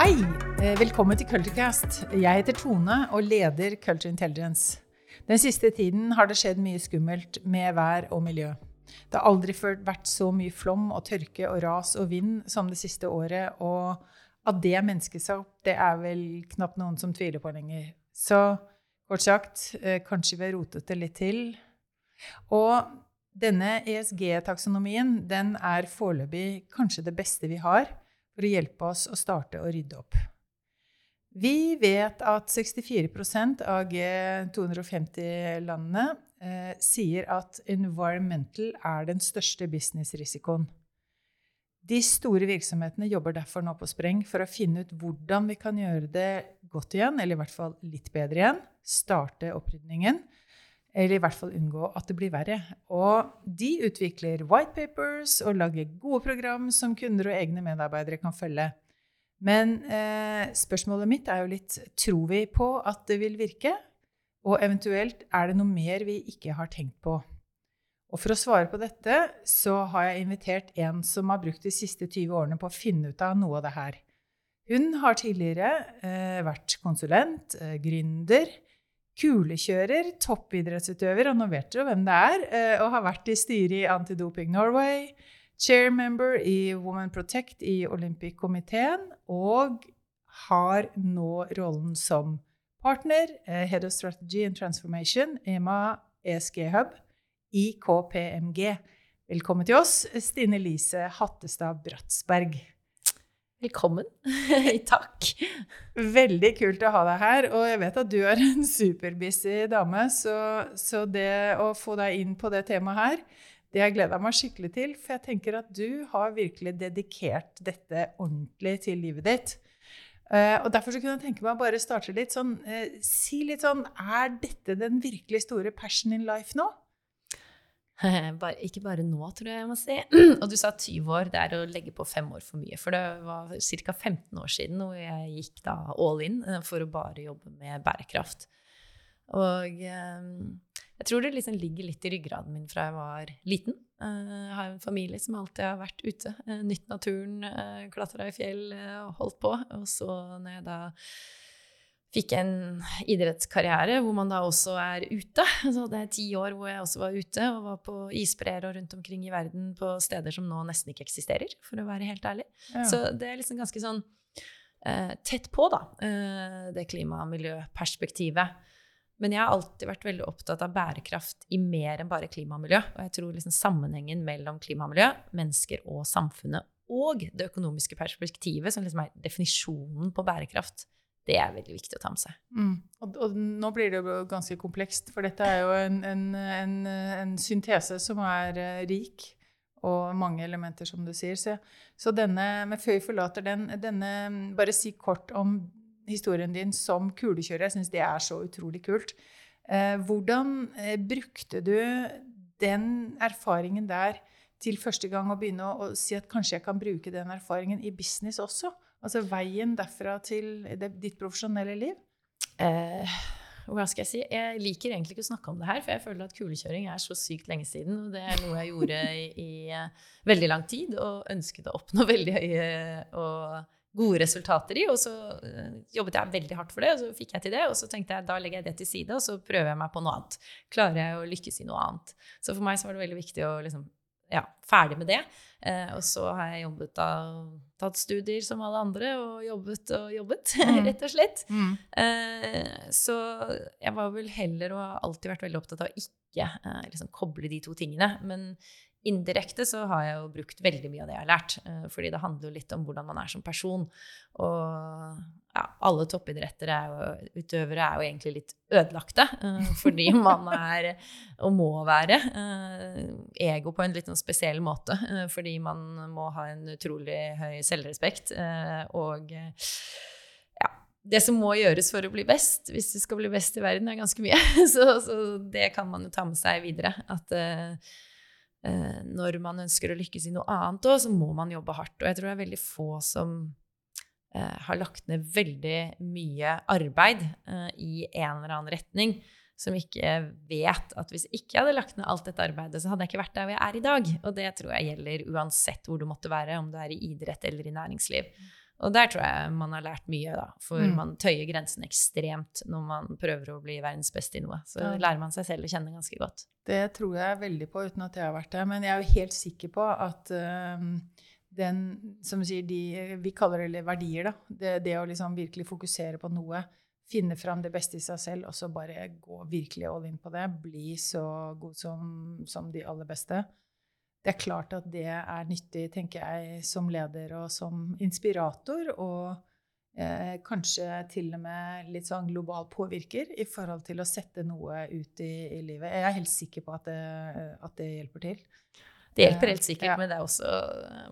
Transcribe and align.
Hei! 0.00 0.14
Eh, 0.64 0.78
Velkommen 0.80 1.18
til 1.20 1.26
Culturecast. 1.28 2.06
Jeg 2.16 2.38
heter 2.38 2.56
Tone 2.56 2.94
og 3.12 3.20
leder 3.20 3.74
Culture 3.84 4.08
Intelligence. 4.08 4.78
Den 5.28 5.36
siste 5.36 5.68
tiden 5.76 6.14
har 6.16 6.24
det 6.24 6.38
skjedd 6.40 6.56
mye 6.56 6.80
skummelt 6.80 7.36
med 7.44 7.74
vær 7.76 8.06
og 8.08 8.22
miljø. 8.24 8.54
Det 8.88 9.20
har 9.20 9.28
aldri 9.28 9.52
vært 9.60 10.08
så 10.08 10.30
mye 10.32 10.54
flom 10.56 10.88
og 10.88 11.04
tørke 11.04 11.44
og 11.50 11.60
ras 11.66 11.92
og 12.00 12.08
vind 12.14 12.48
som 12.48 12.72
det 12.72 12.80
siste 12.80 13.12
året, 13.12 13.60
og 13.60 14.00
at 14.48 14.64
det 14.64 14.72
er 14.80 14.88
menneskeskapt, 14.88 15.52
det 15.68 15.76
er 15.76 16.00
vel 16.00 16.24
knapt 16.56 16.80
noen 16.80 16.96
som 16.96 17.12
tviler 17.12 17.44
på 17.44 17.52
lenger. 17.52 17.92
Så 18.16 18.56
kort 19.04 19.20
sagt, 19.20 19.74
eh, 19.82 20.00
kanskje 20.00 20.40
vi 20.40 20.48
har 20.48 20.56
rotet 20.56 20.88
det 20.88 20.96
litt 20.96 21.18
til. 21.20 21.58
Og 22.48 22.88
denne 23.36 23.82
ESG-taksonomien 23.84 25.28
den 25.28 25.58
er 25.60 25.92
foreløpig 25.92 26.70
kanskje 26.72 27.04
det 27.04 27.18
beste 27.20 27.52
vi 27.52 27.60
har 27.60 27.99
for 28.40 28.48
å 28.48 28.56
hjelpe 28.56 28.88
oss 28.88 29.04
å 29.12 29.16
starte 29.18 29.60
å 29.60 29.68
rydde 29.68 29.98
opp. 30.00 30.16
Vi 31.30 31.76
vet 31.78 32.22
at 32.26 32.50
64% 32.50 33.60
av 33.68 33.84
G250-landene 33.92 36.16
eh, 36.42 36.72
sier 36.82 37.28
at 37.30 37.60
environmental 37.70 38.72
er 38.80 39.06
den 39.12 39.20
største 39.22 39.68
businessrisikoen. 39.70 40.64
De 41.86 42.00
store 42.04 42.46
virksomhetene 42.48 43.06
jobber 43.12 43.32
derfor 43.36 43.62
nå 43.64 43.74
på 43.78 43.86
spreng 43.88 44.24
for 44.26 44.42
å 44.42 44.50
finne 44.50 44.80
ut 44.82 44.92
hvordan 45.00 45.46
vi 45.52 45.56
kan 45.60 45.78
gjøre 45.78 46.08
det 46.12 46.44
godt 46.72 46.94
igjen, 46.98 47.20
eller 47.20 47.34
i 47.36 47.40
hvert 47.40 47.54
fall 47.54 47.74
litt 47.86 48.08
bedre 48.14 48.38
igjen. 48.42 48.60
Starte 48.82 49.54
opprydningen. 49.54 50.18
Eller 50.90 51.16
i 51.16 51.22
hvert 51.22 51.36
fall 51.36 51.52
unngå 51.54 51.92
at 51.94 52.08
det 52.10 52.16
blir 52.18 52.32
verre. 52.34 52.58
Og 52.90 53.30
de 53.46 53.76
utvikler 53.86 54.42
white 54.50 54.74
papers 54.74 55.38
og 55.44 55.58
lager 55.60 55.90
gode 56.02 56.24
program 56.24 56.70
som 56.74 56.96
kunder 56.98 57.30
og 57.30 57.36
egne 57.36 57.62
medarbeidere 57.64 58.18
kan 58.22 58.34
følge. 58.34 58.70
Men 59.40 59.78
eh, 59.88 60.50
spørsmålet 60.56 61.08
mitt 61.08 61.30
er 61.32 61.44
jo 61.44 61.52
litt 61.54 61.78
tror 61.96 62.26
vi 62.28 62.42
på 62.50 62.74
at 62.84 63.06
det 63.08 63.20
vil 63.22 63.38
virke? 63.40 63.72
Og 64.48 64.60
eventuelt 64.64 65.24
er 65.36 65.50
det 65.50 65.56
noe 65.58 65.68
mer 65.68 66.04
vi 66.08 66.20
ikke 66.32 66.56
har 66.56 66.68
tenkt 66.72 66.98
på? 67.04 67.18
Og 68.10 68.18
for 68.18 68.34
å 68.34 68.38
svare 68.38 68.66
på 68.70 68.80
dette 68.80 69.16
så 69.46 69.84
har 69.92 70.08
jeg 70.08 70.24
invitert 70.24 70.72
en 70.82 71.04
som 71.06 71.30
har 71.30 71.40
brukt 71.42 71.62
de 71.62 71.72
siste 71.72 72.08
20 72.08 72.34
årene 72.34 72.58
på 72.58 72.66
å 72.66 72.74
finne 72.74 73.12
ut 73.12 73.22
av 73.22 73.36
noe 73.38 73.60
av 73.60 73.68
det 73.68 73.74
her. 73.76 74.00
Hun 74.70 74.92
har 75.02 75.18
tidligere 75.18 75.70
eh, 76.06 76.40
vært 76.46 76.76
konsulent, 76.82 77.56
eh, 77.58 77.76
gründer, 77.82 78.50
kulekjører, 79.20 80.14
toppidrettsutøver, 80.22 81.30
og 81.30 81.38
nå 81.38 81.48
vet 81.52 81.68
dere 81.72 81.90
hvem 81.90 82.06
det 82.06 82.16
er, 82.16 82.44
eh, 82.48 82.76
og 82.80 82.94
har 82.94 83.04
vært 83.04 83.28
i 83.28 83.36
styret 83.36 83.76
i 83.82 83.88
Antidoping 83.90 84.52
Norway, 84.54 85.10
chairmember 85.60 86.38
i 86.40 86.72
Women 86.74 87.12
Protect 87.12 87.60
i 87.60 87.84
Olympic-komiteen, 87.86 89.10
og 89.28 89.84
har 90.48 90.88
nå 90.96 91.44
rollen 91.58 91.94
som 91.98 92.38
partner, 92.82 93.36
eh, 93.46 93.66
Head 93.68 93.84
of 93.84 93.92
Strategy 93.92 94.44
and 94.46 94.56
Transformation, 94.56 95.38
EMA 95.44 95.98
ESG 96.24 96.70
Hub, 96.70 96.96
i 97.52 97.74
KPMG. 97.82 98.78
Velkommen 99.28 99.66
til 99.66 99.76
oss, 99.76 100.06
Stine 100.18 100.58
Lise 100.58 101.08
Hattestad 101.18 101.82
Bratsberg. 101.84 102.56
Velkommen. 103.60 104.06
Takk. 104.88 105.26
Veldig 105.92 106.50
kult 106.56 106.84
å 106.86 106.92
ha 106.94 107.02
deg 107.10 107.18
her. 107.20 107.48
Og 107.52 107.66
jeg 107.68 107.80
vet 107.82 107.98
at 108.00 108.08
du 108.08 108.18
er 108.24 108.40
en 108.40 108.64
superbusy 108.64 109.56
dame, 109.68 110.06
så, 110.14 110.36
så, 110.80 111.02
det 111.04 111.58
å 111.60 111.70
få 111.76 111.98
deg 112.00 112.22
inn 112.22 112.32
på 112.40 112.48
det 112.52 112.64
temaet 112.70 113.00
her, 113.00 113.18
det 113.70 113.82
har 113.82 113.90
jeg 113.90 113.98
gleda 113.98 114.18
meg 114.22 114.38
skikkelig 114.38 114.70
til. 114.78 114.94
For 114.96 115.18
jeg 115.18 115.24
tenker 115.28 115.58
at 115.60 115.68
du 115.76 116.06
har 116.14 116.32
virkelig 116.38 116.72
dedikert 116.80 117.60
dette 117.60 118.08
ordentlig 118.16 118.78
til 118.88 119.04
livet 119.04 119.28
ditt. 119.28 119.54
Uh, 120.30 120.62
og 120.64 120.70
Derfor 120.72 120.94
så 120.94 121.02
kunne 121.02 121.18
jeg 121.18 121.24
tenke 121.26 121.44
meg 121.44 121.52
å 121.52 121.60
bare 121.60 121.78
starte 121.82 122.14
litt 122.14 122.30
sånn 122.30 122.52
uh, 122.62 122.84
Si 123.02 123.40
litt 123.48 123.64
sånn 123.64 123.80
Er 123.98 124.28
dette 124.38 124.76
den 124.78 125.00
virkelig 125.02 125.40
store 125.42 125.72
passion 125.74 126.14
in 126.14 126.22
life 126.22 126.54
nå? 126.54 126.68
Bare, 128.40 128.56
ikke 128.64 128.80
bare 128.84 129.04
nå, 129.04 129.20
tror 129.36 129.50
jeg 129.50 129.60
jeg 129.60 129.68
må 129.68 129.76
si. 129.78 129.96
Og 130.40 130.46
du 130.48 130.56
sa 130.56 130.72
20 130.72 131.10
år. 131.12 131.30
Det 131.32 131.40
er 131.42 131.56
å 131.58 131.66
legge 131.68 131.92
på 131.92 132.06
fem 132.08 132.30
år 132.32 132.44
for 132.44 132.62
mye. 132.62 132.78
For 132.80 132.96
det 132.96 133.02
var 133.26 133.52
ca. 133.52 133.94
15 133.94 134.40
år 134.40 134.54
siden 134.54 134.80
hvor 134.80 134.96
jeg 134.96 135.34
gikk 135.36 135.60
da 135.66 135.76
all 135.92 136.24
in 136.24 136.40
eh, 136.46 136.62
for 136.66 136.80
å 136.80 136.88
bare 136.90 137.26
jobbe 137.28 137.52
med 137.60 137.84
bærekraft. 137.84 138.48
Og 139.36 139.84
eh, 139.84 140.24
jeg 141.00 141.08
tror 141.08 141.24
det 141.24 141.34
liksom 141.36 141.60
ligger 141.60 141.86
litt 141.86 142.08
i 142.08 142.14
ryggraden 142.16 142.56
min 142.56 142.66
fra 142.70 142.88
jeg 142.88 142.96
var 142.96 143.34
liten. 143.52 143.76
Eh, 144.00 144.32
jeg 144.32 144.56
har 144.62 144.72
en 144.72 144.82
familie 144.86 145.20
som 145.20 145.36
alltid 145.42 145.66
har 145.68 145.78
vært 145.82 146.04
ute. 146.06 146.34
Nytt 146.64 146.88
naturen, 146.92 147.44
klatra 147.92 148.30
i 148.30 148.36
fjell 148.36 148.64
og 148.72 149.20
holdt 149.20 149.40
på. 149.44 149.52
Og 149.76 149.86
så 149.88 150.10
når 150.40 150.56
jeg 150.56 150.66
da 150.72 150.80
fikk 152.14 152.32
en 152.38 152.52
idrettskarriere 153.10 154.00
hvor 154.02 154.14
man 154.16 154.30
da 154.32 154.40
også 154.46 154.74
er 154.82 155.06
ute. 155.10 155.44
Så 155.74 155.86
det 155.90 156.00
er 156.00 156.14
ti 156.14 156.26
år 156.38 156.56
hvor 156.58 156.70
jeg 156.70 156.82
også 156.82 157.02
var 157.04 157.18
ute 157.18 157.50
og 157.54 157.60
var 157.68 157.82
på 157.86 157.98
isbreer 158.20 158.66
og 158.68 158.74
rundt 158.78 158.96
omkring 158.98 159.26
i 159.26 159.34
verden 159.34 159.70
på 159.78 159.92
steder 160.02 160.34
som 160.34 160.48
nå 160.50 160.64
nesten 160.68 160.94
ikke 160.94 161.06
eksisterer, 161.06 161.54
for 161.66 161.82
å 161.82 161.86
være 161.88 162.08
helt 162.10 162.26
ærlig. 162.26 162.48
Ja. 162.74 162.86
Så 162.90 163.04
det 163.14 163.30
er 163.30 163.38
liksom 163.38 163.60
ganske 163.60 163.82
sånn 163.82 164.02
eh, 164.86 165.14
tett 165.26 165.50
på, 165.54 165.68
da, 165.72 165.84
eh, 166.02 166.66
det 166.74 166.88
klima- 166.90 167.22
og 167.22 167.30
miljøperspektivet. 167.36 168.58
Men 169.20 169.34
jeg 169.36 169.42
har 169.42 169.52
alltid 169.52 169.84
vært 169.90 170.06
veldig 170.08 170.26
opptatt 170.26 170.62
av 170.64 170.72
bærekraft 170.72 171.44
i 171.52 171.58
mer 171.60 172.00
enn 172.00 172.08
bare 172.08 172.30
klima 172.32 172.56
og 172.56 172.64
miljø. 172.64 172.80
Og 172.96 173.02
jeg 173.04 173.18
tror 173.18 173.34
liksom 173.36 173.52
sammenhengen 173.52 174.22
mellom 174.24 174.58
klima 174.62 174.86
og 174.86 174.94
miljø, 174.94 175.10
mennesker 175.36 175.84
og 175.84 176.06
samfunnet, 176.08 176.64
og 176.90 177.22
det 177.36 177.50
økonomiske 177.52 177.94
perspektivet, 178.00 178.74
som 178.74 178.82
liksom 178.82 179.04
er 179.04 179.12
definisjonen 179.22 180.10
på 180.16 180.24
bærekraft, 180.26 180.88
det 181.30 181.38
er 181.40 181.52
veldig 181.54 181.76
viktig 181.76 181.98
å 181.98 182.02
ta 182.02 182.12
med 182.12 182.22
seg. 182.22 182.38
Mm. 182.56 182.76
Og, 183.00 183.18
og, 183.24 183.36
nå 183.64 183.72
blir 183.76 183.92
det 183.92 184.00
jo 184.02 184.20
ganske 184.30 184.56
komplekst, 184.60 185.12
for 185.14 185.26
dette 185.26 185.46
er 185.46 185.62
jo 185.62 185.74
en, 185.76 186.00
en, 186.06 186.24
en, 186.36 186.78
en 186.90 187.36
syntese 187.40 188.00
som 188.02 188.22
er 188.26 188.58
uh, 188.58 188.80
rik, 188.90 189.30
og 189.86 190.12
mange 190.12 190.44
elementer, 190.44 190.84
som 190.84 191.06
du 191.06 191.12
sier. 191.16 191.38
Så, 191.40 191.54
så 191.96 192.12
denne, 192.12 192.66
men 192.68 192.80
før 192.80 192.98
vi 192.98 193.04
forlater 193.06 193.46
den, 193.46 193.62
denne 193.80 194.10
Bare 194.56 194.74
si 194.76 194.92
kort 194.92 195.32
om 195.32 195.54
historien 196.10 196.52
din 196.52 196.74
som 196.76 197.08
kulekjører. 197.16 197.68
Jeg 197.68 197.78
syns 197.78 197.92
det 197.92 198.02
er 198.04 198.20
så 198.20 198.42
utrolig 198.44 198.82
kult. 198.84 199.14
Eh, 199.70 199.96
hvordan 200.04 200.66
uh, 200.74 200.96
brukte 200.98 201.62
du 201.64 201.78
den 202.60 202.84
erfaringen 203.22 203.88
der 203.88 204.20
til 204.60 204.76
første 204.76 205.08
gang 205.08 205.30
å 205.32 205.38
begynne 205.40 205.64
å, 205.64 205.88
å 205.90 205.96
si 205.96 206.16
at 206.18 206.28
kanskje 206.28 206.58
jeg 206.58 206.66
kan 206.66 206.80
bruke 206.80 207.12
den 207.14 207.32
erfaringen 207.32 207.80
i 207.80 207.92
business 207.94 208.40
også? 208.42 208.74
Altså 209.00 209.22
veien 209.24 209.76
derfra 209.78 210.18
til 210.24 210.64
det, 210.80 210.92
ditt 211.00 211.18
profesjonelle 211.20 211.76
liv? 211.78 211.98
Eh, 212.60 213.20
hva 213.70 213.86
skal 213.88 214.02
jeg 214.02 214.10
si? 214.10 214.20
Jeg 214.24 214.60
liker 214.62 214.92
egentlig 214.92 215.14
ikke 215.14 215.24
å 215.24 215.30
snakke 215.30 215.52
om 215.52 215.60
det 215.60 215.68
her, 215.68 215.80
for 215.84 215.94
jeg 215.94 216.04
føler 216.04 216.26
at 216.26 216.36
kulekjøring 216.36 216.88
er 216.90 217.02
så 217.02 217.16
sykt 217.18 217.50
lenge 217.50 217.66
siden. 217.68 218.06
Og 218.06 218.14
det 218.14 218.22
er 218.22 218.40
noe 218.42 218.56
jeg 218.58 218.72
gjorde 218.72 219.02
i, 219.16 219.26
i 219.40 219.50
uh, 219.74 220.08
veldig 220.28 220.48
lang 220.50 220.64
tid 220.70 220.96
og 220.98 221.28
ønsket 221.30 221.70
å 221.70 221.76
oppnå 221.78 222.06
veldig 222.14 222.34
høye 222.36 222.64
og 223.20 223.76
gode 224.00 224.20
resultater 224.22 224.82
i. 224.82 224.86
Og 224.90 224.98
så 225.00 225.14
uh, 225.14 225.70
jobbet 225.94 226.18
jeg 226.18 226.34
veldig 226.34 226.58
hardt 226.58 226.74
for 226.74 226.86
det, 226.86 226.96
og 226.96 227.04
så 227.04 227.12
fikk 227.16 227.36
jeg 227.36 227.46
til 227.46 227.56
det. 227.56 227.62
Og 227.70 227.78
så 227.78 227.88
tenkte 227.92 228.18
jeg 228.18 228.28
da 228.28 228.40
legger 228.42 228.60
jeg 228.60 228.68
det 228.70 228.76
til 228.82 228.90
side, 228.90 229.16
og 229.16 229.24
så 229.24 229.38
prøver 229.38 229.72
jeg 229.72 229.82
meg 229.84 229.94
på 229.94 230.04
noe 230.04 230.18
annet. 230.18 230.38
Klarer 230.74 231.02
jeg 231.04 231.20
å 231.20 231.24
lykkes 231.30 231.62
i 231.62 231.70
noe 231.70 231.86
annet? 231.86 232.14
Så 232.40 232.56
for 232.56 232.66
meg 232.66 232.80
så 232.80 232.90
var 232.90 232.98
det 232.98 233.04
veldig 233.06 233.22
viktig 233.22 233.46
å 233.46 233.54
liksom 233.68 233.86
ja, 234.30 234.44
ferdig 234.66 234.98
med 235.00 235.10
det. 235.10 235.20
Eh, 235.60 235.90
og 235.92 236.04
så 236.06 236.24
har 236.32 236.54
jeg 236.54 236.64
jobbet 236.64 236.92
da, 236.96 237.08
tatt 237.80 237.98
studier 238.00 238.44
som 238.44 238.62
alle 238.64 238.80
andre, 238.80 239.12
og 239.20 239.42
jobbet 239.44 239.92
og 239.96 240.14
jobbet, 240.14 240.54
mm. 240.70 240.78
rett 240.86 241.04
og 241.04 241.12
slett. 241.12 241.44
Mm. 241.52 241.72
Eh, 242.04 242.86
så 242.96 243.16
jeg 243.80 243.96
var 243.96 244.14
vel 244.14 244.30
heller 244.32 244.76
og 244.76 244.82
har 244.84 245.02
alltid 245.08 245.34
vært 245.34 245.48
veldig 245.48 245.60
opptatt 245.60 245.84
av 245.84 245.90
å 245.90 246.04
ikke 246.04 246.48
eh, 246.48 246.84
liksom, 246.92 247.10
koble 247.14 247.50
de 247.52 247.60
to 247.64 247.76
tingene. 247.76 248.14
Men 248.24 248.52
indirekte 249.08 249.64
så 249.64 249.86
har 249.88 250.02
jeg 250.04 250.16
jo 250.18 250.30
brukt 250.34 250.58
veldig 250.64 250.88
mye 250.92 251.04
av 251.04 251.08
det 251.08 251.14
jeg 251.14 251.22
har 251.22 251.30
lært. 251.30 251.54
Eh, 251.64 251.84
fordi 251.92 252.10
det 252.12 252.20
handler 252.20 252.48
jo 252.48 252.56
litt 252.56 252.72
om 252.76 252.82
hvordan 252.84 253.06
man 253.08 253.20
er 253.22 253.30
som 253.32 253.44
person. 253.44 253.86
Og 254.44 255.20
ja, 255.50 255.62
alle 255.88 256.04
toppidrettere 256.10 256.76
og 256.92 257.38
utøvere 257.40 257.86
er 257.86 257.96
jo 257.96 258.06
egentlig 258.06 258.32
litt 258.36 258.54
ødelagte. 258.76 259.24
Uh, 259.42 259.72
fordi 259.82 260.10
man 260.14 260.46
er, 260.52 260.92
og 261.40 261.56
må 261.56 261.70
være, 261.88 262.20
uh, 262.36 263.00
ego 263.48 263.72
på 263.74 263.84
en 263.84 263.96
litt 263.96 264.10
sånn 264.10 264.20
spesiell 264.20 264.60
måte. 264.64 264.98
Fordi 265.32 265.56
man 265.64 265.82
må 266.12 266.28
ha 266.36 266.50
en 266.52 266.68
utrolig 266.76 267.18
høy 267.40 267.58
selvrespekt. 267.66 268.34
og 268.96 269.32
ja, 269.32 270.70
det 271.02 271.22
som 271.24 271.40
må 271.40 271.54
gjøres 271.56 271.88
for 271.90 272.04
å 272.04 272.12
bli 272.12 272.26
best, 272.28 272.68
hvis 272.70 272.92
du 272.92 273.00
skal 273.00 273.18
bli 273.22 273.32
best 273.32 273.56
i 273.56 273.64
verden, 273.64 273.88
er 273.88 273.98
ganske 273.98 274.22
mye. 274.22 274.38
så, 274.74 274.92
så, 275.02 275.18
det 275.40 275.72
kan 275.74 275.88
man 275.88 276.04
jo 276.06 276.12
ta 276.14 276.28
med 276.28 276.38
seg 276.38 276.62
videre. 276.68 276.92
At 277.10 277.32
når 278.62 279.38
man 279.40 279.62
ønsker 279.64 279.92
å 279.92 279.96
lykkes 279.96 280.28
i 280.28 280.34
noe 280.34 280.44
annet 280.52 280.84
òg, 280.90 280.98
så 281.00 281.12
må 281.12 281.30
man 281.36 281.52
jobbe 281.52 281.74
hardt. 281.78 281.96
Og 282.00 282.08
jeg 282.08 282.18
tror 282.18 282.28
det 282.28 282.34
er 282.34 282.42
veldig 282.42 282.60
få 282.60 282.88
som 283.04 283.34
eh, 284.36 284.56
har 284.66 284.80
lagt 284.80 285.06
ned 285.08 285.24
veldig 285.34 285.80
mye 286.04 286.56
arbeid 286.72 287.24
eh, 287.24 287.68
i 287.80 287.92
en 288.10 288.42
eller 288.42 288.56
annen 288.58 288.72
retning, 288.74 289.16
som 289.60 289.76
ikke 289.76 290.12
vet 290.48 290.94
at 290.96 291.10
hvis 291.12 291.26
ikke 291.28 291.56
jeg 291.56 291.62
hadde 291.62 291.76
lagt 291.76 291.98
ned 291.98 292.08
alt 292.08 292.28
dette 292.28 292.44
arbeidet, 292.44 292.80
så 292.80 292.92
hadde 292.92 293.04
jeg 293.04 293.12
ikke 293.12 293.20
vært 293.20 293.34
der 293.36 293.48
hvor 293.48 293.54
jeg 293.56 293.64
er 293.66 293.76
i 293.76 293.84
dag. 293.84 294.12
Og 294.22 294.36
det 294.38 294.48
tror 294.56 294.72
jeg 294.76 294.88
gjelder 294.88 295.26
uansett 295.34 295.88
hvor 295.90 296.00
du 296.00 296.06
måtte 296.08 296.32
være, 296.32 296.56
om 296.60 296.70
du 296.72 296.78
er 296.80 296.94
i 296.94 297.00
idrett 297.10 297.44
eller 297.48 297.68
i 297.68 297.74
næringsliv. 297.76 298.30
Og 298.80 298.92
der 298.96 299.10
tror 299.12 299.20
jeg 299.22 299.52
man 299.52 299.72
har 299.76 299.82
lært 299.84 300.06
mye, 300.08 300.32
da. 300.38 300.46
For 300.64 300.80
Mm. 300.80 300.94
man 300.96 301.16
tøyer 301.20 301.44
grensen 301.50 301.84
ekstremt 301.84 302.62
når 302.66 302.86
man 302.88 303.16
prøver 303.20 303.50
å 303.52 303.60
bli 303.62 303.78
verdens 303.80 304.10
beste 304.10 304.38
i 304.38 304.40
noe. 304.40 304.62
Så 304.64 304.80
Ja. 304.80 304.96
lærer 304.96 305.18
man 305.20 305.30
seg 305.30 305.44
selv 305.44 305.64
å 305.64 305.68
kjenne 305.68 305.92
ganske 305.92 306.16
godt. 306.18 306.46
Det 306.64 306.92
tror 306.94 307.16
jeg 307.16 307.40
veldig 307.40 307.68
på, 307.70 307.84
uten 307.90 308.02
at 308.02 308.14
jeg 308.16 308.24
har 308.24 308.32
vært 308.32 308.50
der. 308.50 308.64
Men 308.64 308.82
jeg 308.82 308.90
er 308.90 309.02
jo 309.02 309.20
helt 309.20 309.32
sikker 309.36 309.68
på 309.68 309.84
at 310.00 310.30
uh, 310.30 310.98
den, 311.52 311.80
som 312.22 312.42
sier, 312.44 312.62
de 312.66 313.16
Vi 313.20 313.32
kaller 313.32 313.68
det 313.70 313.84
verdier, 313.84 314.24
da. 314.24 314.32
Det, 314.48 314.82
det 314.84 314.96
å 314.96 315.06
liksom 315.06 315.34
virkelig 315.36 315.66
fokusere 315.66 316.18
på 316.18 316.30
noe, 316.32 316.64
finne 317.10 317.34
fram 317.36 317.60
det 317.60 317.72
beste 317.72 317.96
i 317.96 318.00
seg 318.00 318.18
selv, 318.22 318.46
og 318.46 318.54
så 318.54 318.68
bare 318.72 319.08
gå 319.20 319.44
virkelig 319.50 319.88
all 319.90 320.04
in 320.06 320.16
på 320.16 320.30
det, 320.30 320.44
bli 320.62 320.94
så 320.96 321.58
god 321.58 321.74
som, 321.76 322.44
som 322.46 322.70
de 322.70 322.84
aller 322.84 323.04
beste. 323.04 323.44
Det 324.20 324.34
er 324.34 324.40
klart 324.40 324.74
at 324.76 324.88
det 324.92 325.06
er 325.08 325.46
nyttig, 325.48 325.86
tenker 325.94 326.20
jeg, 326.20 326.64
som 326.68 326.90
leder 326.92 327.32
og 327.38 327.46
som 327.52 327.94
inspirator. 328.04 328.92
og 328.98 329.36
eh, 329.96 330.36
kanskje 330.46 330.88
til 331.12 331.32
og 331.34 331.42
med 331.44 331.88
litt 331.94 332.08
sånn 332.10 332.28
global 332.28 332.68
påvirker 332.72 333.32
i 333.40 333.46
forhold 333.48 333.84
til 333.86 334.02
å 334.02 334.08
sette 334.08 334.44
noe 334.46 334.84
ut 334.92 335.24
i, 335.24 335.32
i 335.56 335.62
livet. 335.64 335.88
Jeg 335.88 336.08
er 336.08 336.18
helt 336.18 336.32
sikker 336.32 336.66
på 336.66 336.76
at 336.76 336.90
det, 336.90 337.00
at 337.60 337.76
det 337.80 337.90
hjelper 337.96 338.26
til. 338.28 338.44
Det 339.10 339.24
hjelper 339.24 339.50
helt 339.50 339.66
sikkert, 339.66 339.88
ja. 339.90 339.96
men 339.98 340.12
er 340.14 340.22
også, 340.22 340.50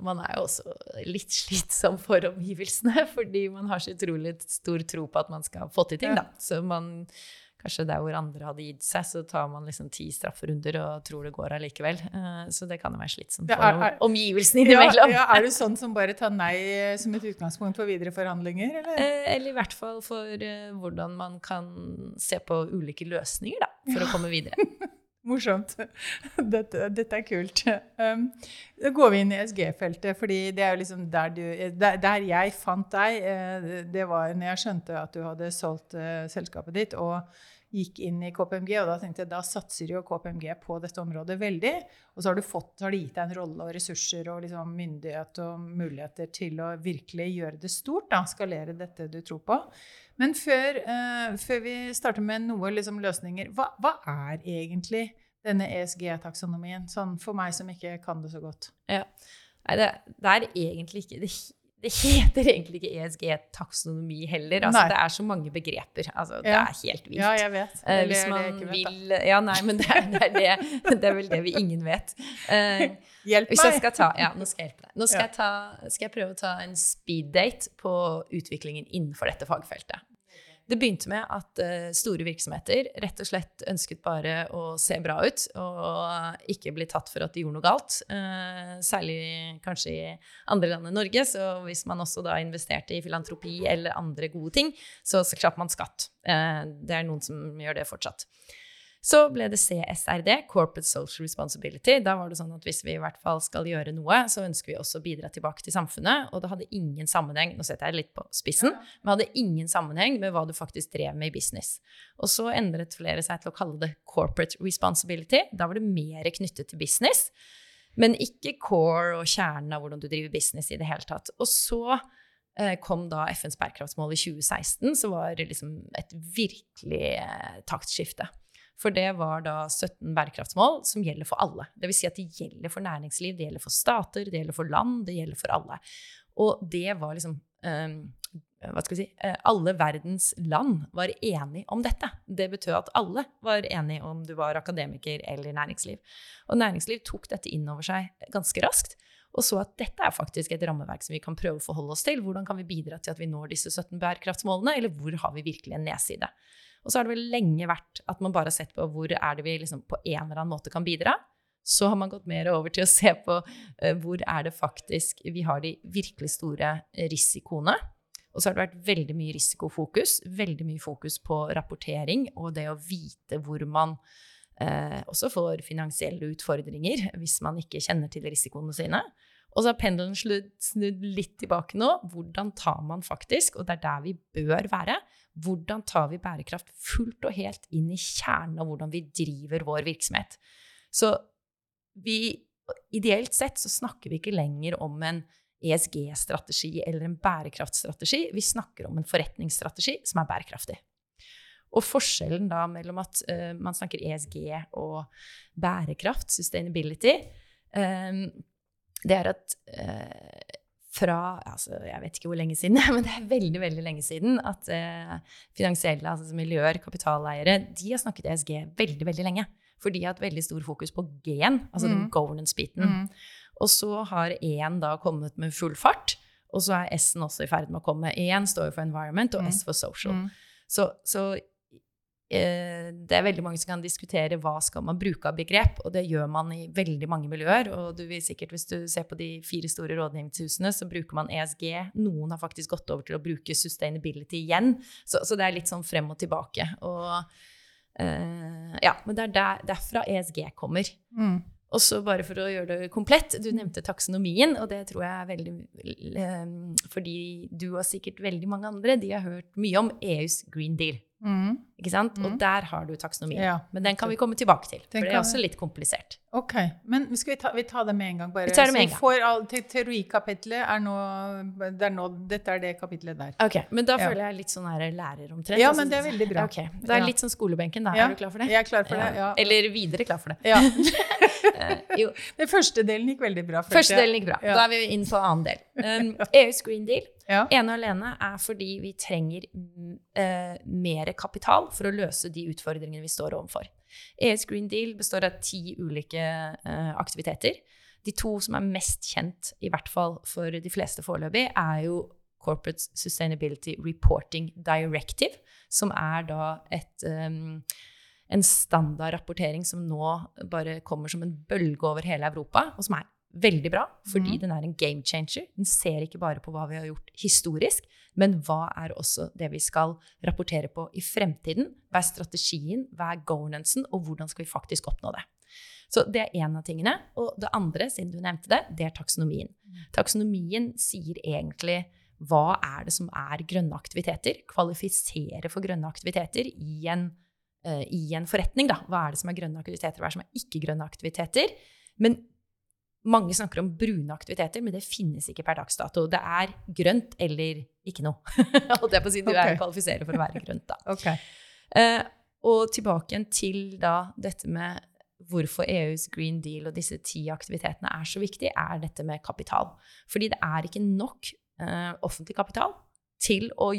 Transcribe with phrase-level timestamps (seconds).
[0.07, 0.75] man er jo også
[1.09, 5.73] litt slitsom for omgivelsene, fordi man har så utrolig stor tro på at man skal
[5.75, 6.29] få til ting, da.
[6.41, 7.09] Så man,
[7.59, 11.25] kanskje der hvor andre hadde gitt seg, så tar man liksom ti strafferunder og tror
[11.29, 11.99] det går allikevel.
[12.13, 15.11] Eh, Så det kan jo være slitsomt for er- er- omgivelsene innimellom.
[15.11, 18.97] ja, er du sånn som bare tar nei som et utgangspunkt for videre forhandlinger, eller?
[18.99, 23.69] Eh, Eller i hvert fall for eh, hvordan man kan se på ulike løsninger, da,
[23.93, 24.55] for å komme videre.
[25.29, 25.75] Morsomt.
[26.55, 27.65] Dette, dette er kult.
[28.01, 28.29] Um,
[28.81, 31.43] da går vi inn i SG-feltet, fordi det er jo liksom der du
[31.79, 35.97] Der, der jeg fant deg, eh, det var når jeg skjønte at du hadde solgt
[35.99, 37.21] uh, selskapet ditt og
[37.75, 41.37] gikk inn i KPMG, og da tenkte jeg da satser jo KPMG på dette området
[41.41, 41.73] veldig.
[42.15, 45.41] Og så har, fått, har de gitt deg en rolle og ressurser og liksom myndighet
[45.45, 49.59] og muligheter til å virkelig gjøre det stort, da, skalere dette du tror på.
[50.19, 55.11] Men før, eh, før vi starter med noen liksom, løsninger, hva, hva er egentlig
[55.47, 58.73] denne ESG-taksonomien, sånn for meg som ikke kan det så godt?
[58.91, 59.05] Ja.
[59.69, 61.31] Nei, det, det er egentlig ikke det,
[61.83, 64.65] det heter egentlig ikke ESG-taksonomi heller.
[64.67, 66.09] Altså, det er så mange begreper.
[66.15, 66.63] Altså, det Ja.
[66.65, 67.21] er helt vilt.
[67.21, 67.83] Ja, jeg vet.
[67.87, 71.05] Eller hvis det man vet, vil Ja, nei, men det er, det, er det, det
[71.05, 72.15] er vel det vi ingen vet.
[72.51, 72.97] Uh,
[73.31, 73.93] Hjelp meg!
[73.95, 74.93] ta Ja, nå skal jeg hjelpe deg.
[74.99, 75.27] Nå skal, Ja.
[75.27, 77.95] jeg, ta, skal jeg prøve å ta en speeddate på
[78.35, 80.03] utviklingen innenfor dette fagfeltet.
[80.69, 85.17] Det begynte med at eh, store virksomheter rett og slett ønsket bare å se bra
[85.25, 88.03] ut og ikke bli tatt for at de gjorde noe galt.
[88.13, 89.17] Eh, særlig
[89.65, 90.13] kanskje i
[90.53, 91.25] andre land enn Norge.
[91.25, 95.73] Så hvis man også da investerte i filantropi eller andre gode ting, så slapp man
[95.73, 96.11] skatt.
[96.29, 98.29] Eh, det er noen som gjør det fortsatt.
[99.01, 102.01] Så ble det CSRD, Corporate Social Responsibility.
[102.03, 104.73] Da var det sånn at hvis vi i hvert fall skal gjøre noe, så ønsker
[104.73, 106.33] vi også å bidra tilbake til samfunnet.
[106.35, 110.19] Og det hadde ingen sammenheng nå setter jeg litt på spissen, men hadde ingen sammenheng
[110.19, 111.77] med hva du faktisk drev med i business.
[112.19, 115.45] Og så endret flere seg til å kalle det Corporate Responsibility.
[115.55, 117.29] Da var det mer knyttet til business,
[117.99, 121.31] men ikke core og kjernen av hvordan du driver business i det hele tatt.
[121.39, 127.63] Og så eh, kom da FNs bærekraftsmål i 2016, som var liksom et virkelig eh,
[127.71, 128.27] taktskifte.
[128.79, 131.67] For det var da 17 bærekraftsmål som gjelder for alle.
[131.75, 134.71] Det vil si at de gjelder for næringsliv, det gjelder for stater, det gjelder for
[134.71, 135.81] land, det gjelder for alle.
[136.39, 137.35] Og det var liksom
[137.67, 137.97] um,
[138.59, 142.11] hva skal vi si, eh, alle verdens land var enige om dette.
[142.27, 146.01] Det betød at alle var enige om du var akademiker eller næringsliv.
[146.51, 148.97] Og næringsliv tok dette inn over seg ganske raskt,
[149.37, 152.03] og så at dette er faktisk et rammeverk som vi kan prøve å forholde oss
[152.07, 152.23] til.
[152.25, 155.47] Hvordan kan vi bidra til at vi når disse 17 bærekraftsmålene, eller hvor har vi
[155.47, 156.31] virkelig en nedside?
[156.85, 159.39] Og så har det vel lenge vært at man bare har sett på hvor er
[159.39, 161.17] det vi liksom på en eller annen måte kan bidra.
[161.69, 165.21] Så har man gått mer over til å se på eh, hvor er det faktisk
[165.27, 166.79] vi har de virkelig store
[167.13, 167.77] risikoene.
[168.33, 172.69] Og så har det vært veldig mye risikofokus, veldig mye fokus på rapportering og det
[172.71, 173.97] å vite hvor man
[174.63, 179.03] eh, også får finansielle utfordringer hvis man ikke kjenner til risikoene sine.
[179.59, 181.89] Og så har pendelen snudd, litt tilbake nå.
[182.13, 185.01] Hvordan tar man faktisk, og det er der vi bør være,
[185.43, 189.89] hvordan tar vi bærekraft fullt og helt inn i kjernen av hvordan vi driver vår
[189.89, 190.37] virksomhet?
[190.95, 191.11] Så
[191.99, 192.37] vi,
[192.95, 195.25] ideelt sett så snakker vi ikke lenger om en
[195.59, 198.29] ESG-strategi eller en bærekraftstrategi.
[198.35, 200.77] Vi snakker om en forretningsstrategi som er bærekraftig.
[201.75, 204.39] Og forskjellen da mellom at uh, man snakker ESG
[204.79, 205.03] og
[205.59, 207.17] bærekraft, sustainability,
[207.75, 208.23] eh,
[209.05, 210.57] det er at eh,
[210.99, 214.41] fra altså Jeg vet ikke hvor lenge siden, men det er veldig veldig lenge siden
[214.43, 215.19] at eh,
[215.57, 219.45] finansielle, altså miljøer, kapitaleiere, de har snakket ESG veldig veldig lenge.
[219.79, 222.11] For de har hatt veldig stor fokus på G-en, altså den Mm.
[222.11, 222.83] governance-biten.
[222.83, 223.05] Mm.
[223.63, 226.17] Og så har E-en da kommet med full fart,
[226.53, 228.11] og så er S-en også i ferd med å komme.
[228.19, 229.53] E-en står jo for environment, og Mm.
[229.53, 230.15] S for social.
[230.15, 230.31] Mm.
[230.67, 231.39] Så, så
[232.29, 236.05] det er veldig mange som kan diskutere hva skal man bruke av begrep, og det
[236.05, 237.71] gjør man i veldig mange miljøer.
[237.73, 241.33] Og du vil sikkert, hvis du ser på de fire store rådgivningshusene, så bruker man
[241.33, 241.71] ESG.
[241.97, 244.77] Noen har faktisk gått over til å bruke sustainability igjen.
[245.09, 246.69] Så, så det er litt sånn frem og tilbake.
[246.85, 250.93] Og uh, ja, men det er der, derfra ESG kommer.
[251.17, 251.41] Mm.
[251.73, 255.17] Og så bare for å gjøre det komplett, du nevnte taksonomien, og det tror jeg
[255.17, 255.53] er veldig
[256.17, 256.47] eh,
[256.89, 257.19] Fordi
[257.53, 260.97] du og sikkert veldig mange andre, de har hørt mye om EUs Green Deal.
[261.25, 261.57] Mm.
[261.79, 262.17] Ikke sant?
[262.19, 262.25] Mm.
[262.27, 263.41] Og der har du taksonomien.
[263.43, 263.57] Ja.
[263.75, 266.17] Men den kan vi komme tilbake til, Den for det er også litt komplisert.
[266.33, 268.47] Ok, men skal vi ta, vi tar det med en gang, bare.
[268.51, 268.99] Vi tar det med en gang.
[268.99, 270.95] får all, te teorikapitlet er nå,
[271.79, 273.33] det er nå Dette er det kapitlet der.
[273.43, 274.09] Ok, Men da Ja.
[274.11, 275.59] føler jeg litt sånn her lærer omtrent.
[275.59, 276.45] Ja, men det er veldig bra.
[276.45, 276.69] Okay.
[276.83, 277.95] Det er litt sånn skolebenken, da.
[277.97, 278.51] Ja, Er du klar for det?
[278.51, 279.15] Jeg er klar for det.
[279.17, 279.35] Ja.
[279.37, 280.39] Eller videre klar for det.
[280.45, 280.61] ja.
[281.55, 283.63] Eh, jo, Den første delen gikk veldig bra.
[283.63, 284.41] følte Første delen gikk bra.
[284.43, 284.57] Ja.
[284.59, 285.65] Da er vi inn på annen del.
[285.89, 287.45] Um, EUs Green Deal Ja.
[287.55, 292.49] ene og alene er fordi vi trenger mm, eh, mer kapital for å løse de
[292.51, 293.69] utfordringene vi står overfor.
[294.21, 297.61] EUs Green Deal består av ti ulike uh, aktiviteter.
[298.05, 302.03] De to som er mest kjent, i hvert fall for de fleste foreløpig, er jo
[302.43, 305.39] Corporate Sustainability Reporting Directive,
[305.71, 307.63] som er da et um,
[308.29, 310.11] en standardrapportering som nå
[310.51, 313.09] bare kommer som en bølge over hele Europa, og som er
[313.39, 314.41] veldig bra, fordi mm.
[314.43, 315.47] den er en game changer.
[315.57, 319.51] Den ser ikke bare på hva vi har gjort historisk, men hva er også det
[319.53, 319.95] vi skal
[320.27, 321.71] rapportere på i fremtiden?
[321.93, 325.25] Hva er strategien, hva er governancen, og hvordan skal vi faktisk oppnå det?
[325.89, 326.93] Så det er én av tingene.
[327.21, 329.49] Og det andre, siden du nevnte det, det er taksonomien.
[329.97, 331.85] Taksonomien sier egentlig
[332.29, 334.43] hva er det som er grønne aktiviteter?
[334.51, 337.09] Kvalifisere for grønne aktiviteter i en,
[337.67, 338.69] eh, i en forretning.
[338.71, 338.81] Da.
[338.89, 341.55] Hva er det som er grønne aktiviteter, hva er det som er ikke-grønne aktiviteter?
[342.05, 342.19] Men
[343.09, 346.07] mange snakker om brune aktiviteter, men det finnes ikke per dags dato.
[346.11, 348.21] Det er grønt eller ikke noe.
[348.81, 349.25] Holdt jeg på å si.
[349.25, 350.79] Du er kvalifiserer for å være grønt, da.
[350.99, 351.17] Okay.
[351.79, 352.01] Eh,
[352.49, 354.79] og tilbake igjen til da dette med
[355.29, 359.75] hvorfor EUs Green Deal og disse ti aktivitetene er så viktig, er dette med kapital.
[360.11, 362.77] Fordi det er ikke nok eh, offentlig kapital
[363.23, 363.73] til å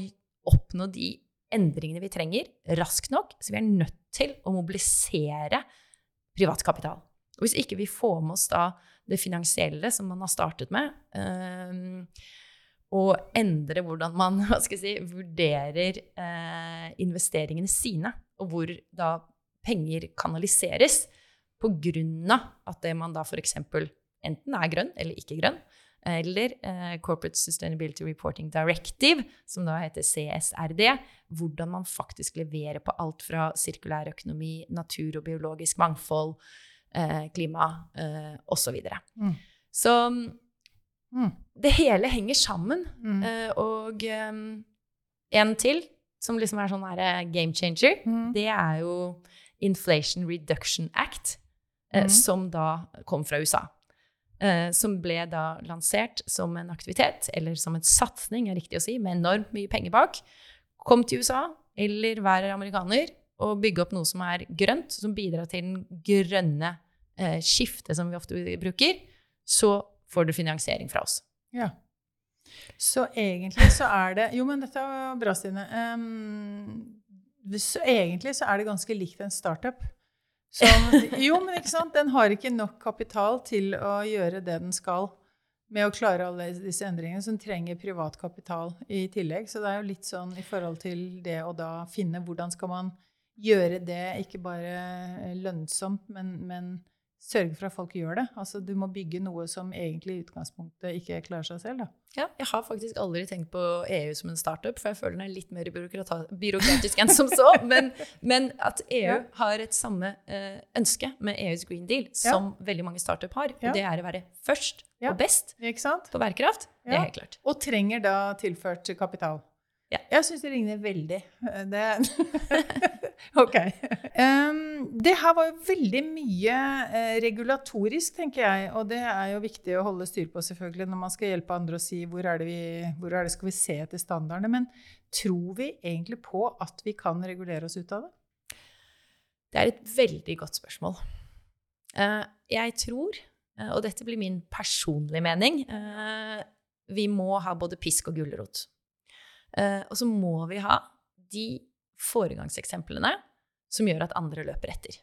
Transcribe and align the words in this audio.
oppnå 0.49 0.89
de 0.91 1.13
endringene 1.53 2.01
vi 2.03 2.11
trenger, 2.13 2.49
raskt 2.79 3.11
nok. 3.13 3.35
Så 3.41 3.53
vi 3.53 3.59
er 3.61 3.67
nødt 3.67 3.97
til 4.15 4.35
å 4.45 4.53
mobilisere 4.53 5.63
privat 6.37 6.63
kapital. 6.65 7.01
Og 7.39 7.45
hvis 7.45 7.57
ikke 7.61 7.79
vi 7.79 7.87
får 7.89 8.21
med 8.23 8.35
oss 8.35 8.49
da 8.51 8.69
det 9.09 9.19
finansielle 9.21 9.89
som 9.93 10.09
man 10.11 10.21
har 10.21 10.31
startet 10.31 10.71
med, 10.73 10.91
eh, 11.17 12.05
og 12.95 13.37
endre 13.37 13.83
hvordan 13.85 14.15
man 14.17 14.41
si, 14.65 14.95
vurderer 15.05 15.99
eh, 15.99 16.89
investeringene 17.01 17.69
sine, 17.69 18.13
og 18.39 18.53
hvor 18.53 18.73
da 18.95 19.15
penger 19.65 20.11
kanaliseres, 20.19 21.05
på 21.59 21.73
grunn 21.83 22.29
av 22.31 22.69
at 22.71 22.77
det 22.85 22.93
man 22.95 23.11
da 23.11 23.25
f.eks. 23.25 23.57
enten 23.59 24.53
er 24.55 24.69
grønn 24.71 24.93
eller 24.95 25.17
ikke 25.19 25.35
grønn, 25.41 25.57
eller 26.05 26.53
eh, 26.63 26.97
Corporate 27.01 27.37
Sustainability 27.37 28.03
Reporting 28.03 28.49
Directive, 28.53 29.23
som 29.47 29.65
da 29.65 29.77
heter 29.83 30.01
CSRD, 30.01 30.97
hvordan 31.29 31.67
man 31.67 31.85
faktisk 31.85 32.35
leverer 32.37 32.79
på 32.79 32.91
alt 32.99 33.21
fra 33.23 33.51
sirkulær 33.55 34.07
økonomi, 34.13 34.65
natur 34.69 35.17
og 35.17 35.23
biologisk 35.23 35.77
mangfold, 35.77 36.35
eh, 36.95 37.27
klima 37.35 37.69
eh, 37.97 38.37
osv. 38.47 38.79
Mm. 39.15 39.35
Så 39.71 39.95
Mm. 41.11 41.31
det 41.63 41.71
hele 41.71 42.07
henger 42.09 42.33
sammen. 42.35 42.85
Mm. 43.03 43.23
Eh, 43.23 43.49
og 43.57 44.03
en 45.31 45.55
til, 45.55 45.81
som 46.21 46.37
liksom 46.37 46.59
er 46.59 46.67
sånn 46.67 47.33
game 47.33 47.53
changer, 47.53 47.95
Mm. 48.05 48.33
det 48.33 48.47
er 48.47 48.79
jo 48.81 49.21
Inflation 49.61 50.27
Reduction 50.29 50.89
Act, 50.93 51.37
Mhm. 51.93 52.09
som 52.09 52.49
da 52.51 52.85
kom 53.07 53.23
fra 53.25 53.39
USA. 53.39 53.67
Eh, 54.39 54.69
som 54.71 54.93
ble 55.03 55.25
da 55.27 55.57
lansert 55.67 56.21
som 56.29 56.53
en 56.55 56.69
aktivitet, 56.71 57.27
eller 57.35 57.57
som 57.59 57.75
en 57.75 57.83
satsing, 57.83 58.47
er 58.47 58.55
riktig 58.55 58.79
å 58.79 58.83
si, 58.83 58.95
med 59.01 59.17
enormt 59.17 59.51
mye 59.55 59.67
penger 59.71 59.91
bak. 59.91 60.21
Kom 60.87 61.03
til 61.03 61.19
USA, 61.19 61.49
eller 61.75 62.21
vær 62.23 62.47
amerikaner, 62.53 63.11
og 63.43 63.59
bygge 63.63 63.83
opp 63.83 63.95
noe 63.95 64.07
som 64.07 64.23
er 64.23 64.45
grønt, 64.47 64.95
som 64.95 65.15
bidrar 65.15 65.49
til 65.51 65.67
den 65.67 66.03
grønne 66.07 66.73
eh, 67.19 67.39
skiftet 67.43 67.99
som 67.99 68.11
vi 68.11 68.19
ofte 68.19 68.39
bruker, 68.61 69.03
så 69.43 69.77
får 70.11 70.29
du 70.29 70.35
finansiering 70.35 70.91
fra 70.91 71.03
oss. 71.03 71.19
Ja. 71.55 71.73
Så 72.79 73.05
egentlig 73.19 73.69
så 73.75 73.89
er 73.91 74.15
det 74.17 74.29
Jo, 74.37 74.45
men 74.47 74.63
dette 74.63 74.81
var 74.81 75.19
bra, 75.19 75.35
Stine. 75.37 75.67
Um, 75.93 76.95
så 77.59 77.83
egentlig 77.83 78.37
så 78.39 78.47
er 78.49 78.59
det 78.59 78.69
ganske 78.69 78.95
likt 78.95 79.21
en 79.21 79.33
startup. 79.33 79.83
Som, 80.49 80.91
jo, 81.27 81.39
men 81.45 81.59
ikke 81.59 81.71
sant? 81.71 81.93
Den 81.93 82.11
har 82.13 82.33
ikke 82.33 82.51
nok 82.53 82.79
kapital 82.81 83.41
til 83.47 83.75
å 83.77 83.99
gjøre 84.07 84.41
det 84.41 84.59
den 84.63 84.75
skal 84.75 85.11
med 85.69 85.85
å 85.85 85.93
klare 85.93 86.25
alle 86.25 86.49
disse 86.57 86.87
endringene, 86.87 87.21
som 87.21 87.37
trenger 87.37 87.77
privat 87.77 88.17
kapital 88.17 88.71
i 88.89 89.03
tillegg. 89.13 89.49
Så 89.49 89.61
det 89.61 89.69
er 89.69 89.77
jo 89.77 89.89
litt 89.91 90.07
sånn 90.07 90.33
i 90.39 90.45
forhold 90.45 90.79
til 90.81 91.03
det 91.25 91.43
å 91.45 91.53
da 91.53 91.85
finne 91.91 92.23
hvordan 92.25 92.53
skal 92.55 92.71
man 92.71 92.89
gjøre 93.39 93.77
det 93.85 94.19
ikke 94.25 94.41
bare 94.43 95.33
lønnsomt, 95.39 96.09
men, 96.11 96.33
men 96.49 96.71
sørge 97.19 97.55
for 97.59 97.67
at 97.67 97.73
folk 97.75 97.93
gjør 97.93 98.15
det. 98.21 98.27
Altså 98.39 98.61
du 98.63 98.71
må 98.79 98.87
bygge 98.87 99.19
noe 99.23 99.43
som 99.51 99.73
egentlig 99.75 100.13
i 100.15 100.21
utgangspunktet 100.23 100.95
ikke 101.01 101.21
klarer 101.27 101.43
seg 101.49 101.59
selv, 101.61 101.81
da. 101.83 101.87
Ja, 102.17 102.25
jeg 102.39 102.47
har 102.49 102.63
faktisk 102.65 102.97
aldri 102.97 103.25
tenkt 103.29 103.51
på 103.53 103.61
EU 103.85 104.13
som 104.17 104.31
en 104.31 104.37
startup, 104.39 104.79
for 104.81 104.89
jeg 104.89 104.97
føler 104.97 105.17
den 105.19 105.25
er 105.27 105.33
litt 105.35 105.51
mer 105.53 105.67
byråkratisk 105.69 106.97
enn 107.03 107.11
som 107.13 107.27
så. 107.29 107.51
Men, 107.69 107.91
men 108.25 108.51
at 108.65 108.81
EU 108.87 109.03
Ja. 109.03 109.19
har 109.37 109.59
et 109.61 109.75
samme 109.77 110.15
eh, 110.27 110.57
ønske 110.79 111.11
med 111.19 111.37
EUs 111.37 111.65
Green 111.69 111.85
Deal 111.89 112.07
Ja. 112.09 112.31
som 112.31 112.55
veldig 112.65 112.85
mange 112.87 112.99
startup 113.03 113.33
har, 113.37 113.53
Ja. 113.61 113.69
og 113.69 113.75
det 113.77 113.83
er 113.83 114.01
å 114.01 114.07
være 114.07 114.23
først 114.47 114.83
Ja. 114.99 115.11
og 115.11 115.17
best 115.19 115.55
Ikke 115.61 115.79
sant? 115.79 116.09
på 116.11 116.19
bærekraft. 116.19 116.67
Det 116.85 116.93
er 116.95 117.03
helt 117.05 117.13
klart. 117.19 117.37
Og 117.45 117.59
trenger 117.61 118.01
da 118.01 118.33
tilført 118.33 118.89
kapital. 118.97 119.41
Ja. 119.89 119.99
Jeg 120.11 120.25
syns 120.27 120.43
det 120.45 120.51
ligner 120.53 120.77
veldig. 120.81 121.19
Det 121.71 121.85
Ok. 123.43 123.55
Um, 124.15 124.59
det 125.01 125.15
her 125.19 125.33
var 125.35 125.49
jo 125.49 125.55
veldig 125.67 126.01
mye 126.07 126.57
uh, 126.93 127.15
regulatorisk, 127.23 128.15
tenker 128.19 128.45
jeg. 128.45 128.69
Og 128.77 128.87
det 128.89 129.01
er 129.01 129.33
jo 129.33 129.41
viktig 129.43 129.75
å 129.77 129.85
holde 129.89 130.07
styr 130.09 130.29
på 130.31 130.43
selvfølgelig 130.45 130.87
når 130.89 131.01
man 131.03 131.13
skal 131.13 131.33
hjelpe 131.33 131.57
andre 131.57 131.79
å 131.79 131.83
si 131.83 132.03
hvor 132.09 132.25
er 132.25 132.41
det, 132.41 132.47
vi, 132.49 132.61
hvor 133.01 133.15
er 133.15 133.27
det 133.27 133.33
skal 133.35 133.49
vi 133.49 133.55
se 133.57 133.79
etter 133.83 134.01
standardene. 134.01 134.51
Men 134.55 134.69
tror 135.13 135.57
vi 135.59 135.71
egentlig 135.77 136.21
på 136.25 136.45
at 136.61 136.85
vi 136.85 136.95
kan 136.97 137.21
regulere 137.25 137.69
oss 137.69 137.77
ut 137.79 137.93
av 137.97 138.07
det? 138.07 138.13
Det 139.49 139.59
er 139.59 139.71
et 139.71 139.83
veldig 139.95 140.37
godt 140.43 140.61
spørsmål. 140.61 140.97
Uh, 141.97 142.23
jeg 142.49 142.75
tror, 142.85 143.17
uh, 143.59 143.71
og 143.75 143.83
dette 143.85 144.05
blir 144.05 144.19
min 144.21 144.41
personlige 144.53 145.25
mening, 145.25 145.63
eh, 145.65 146.41
vi 146.93 147.07
må 147.09 147.37
ha 147.41 147.55
både 147.57 147.77
pisk 147.81 148.11
og 148.11 148.21
gulrot. 148.21 148.67
Eh, 149.57 149.81
og 149.89 149.97
så 149.97 150.05
må 150.09 150.47
vi 150.49 150.57
ha 150.63 150.79
de 151.33 151.59
foregangseksemplene 151.99 153.11
som 153.69 153.87
gjør 153.89 154.03
at 154.05 154.17
andre 154.17 154.43
løper 154.47 154.69
etter. 154.73 154.95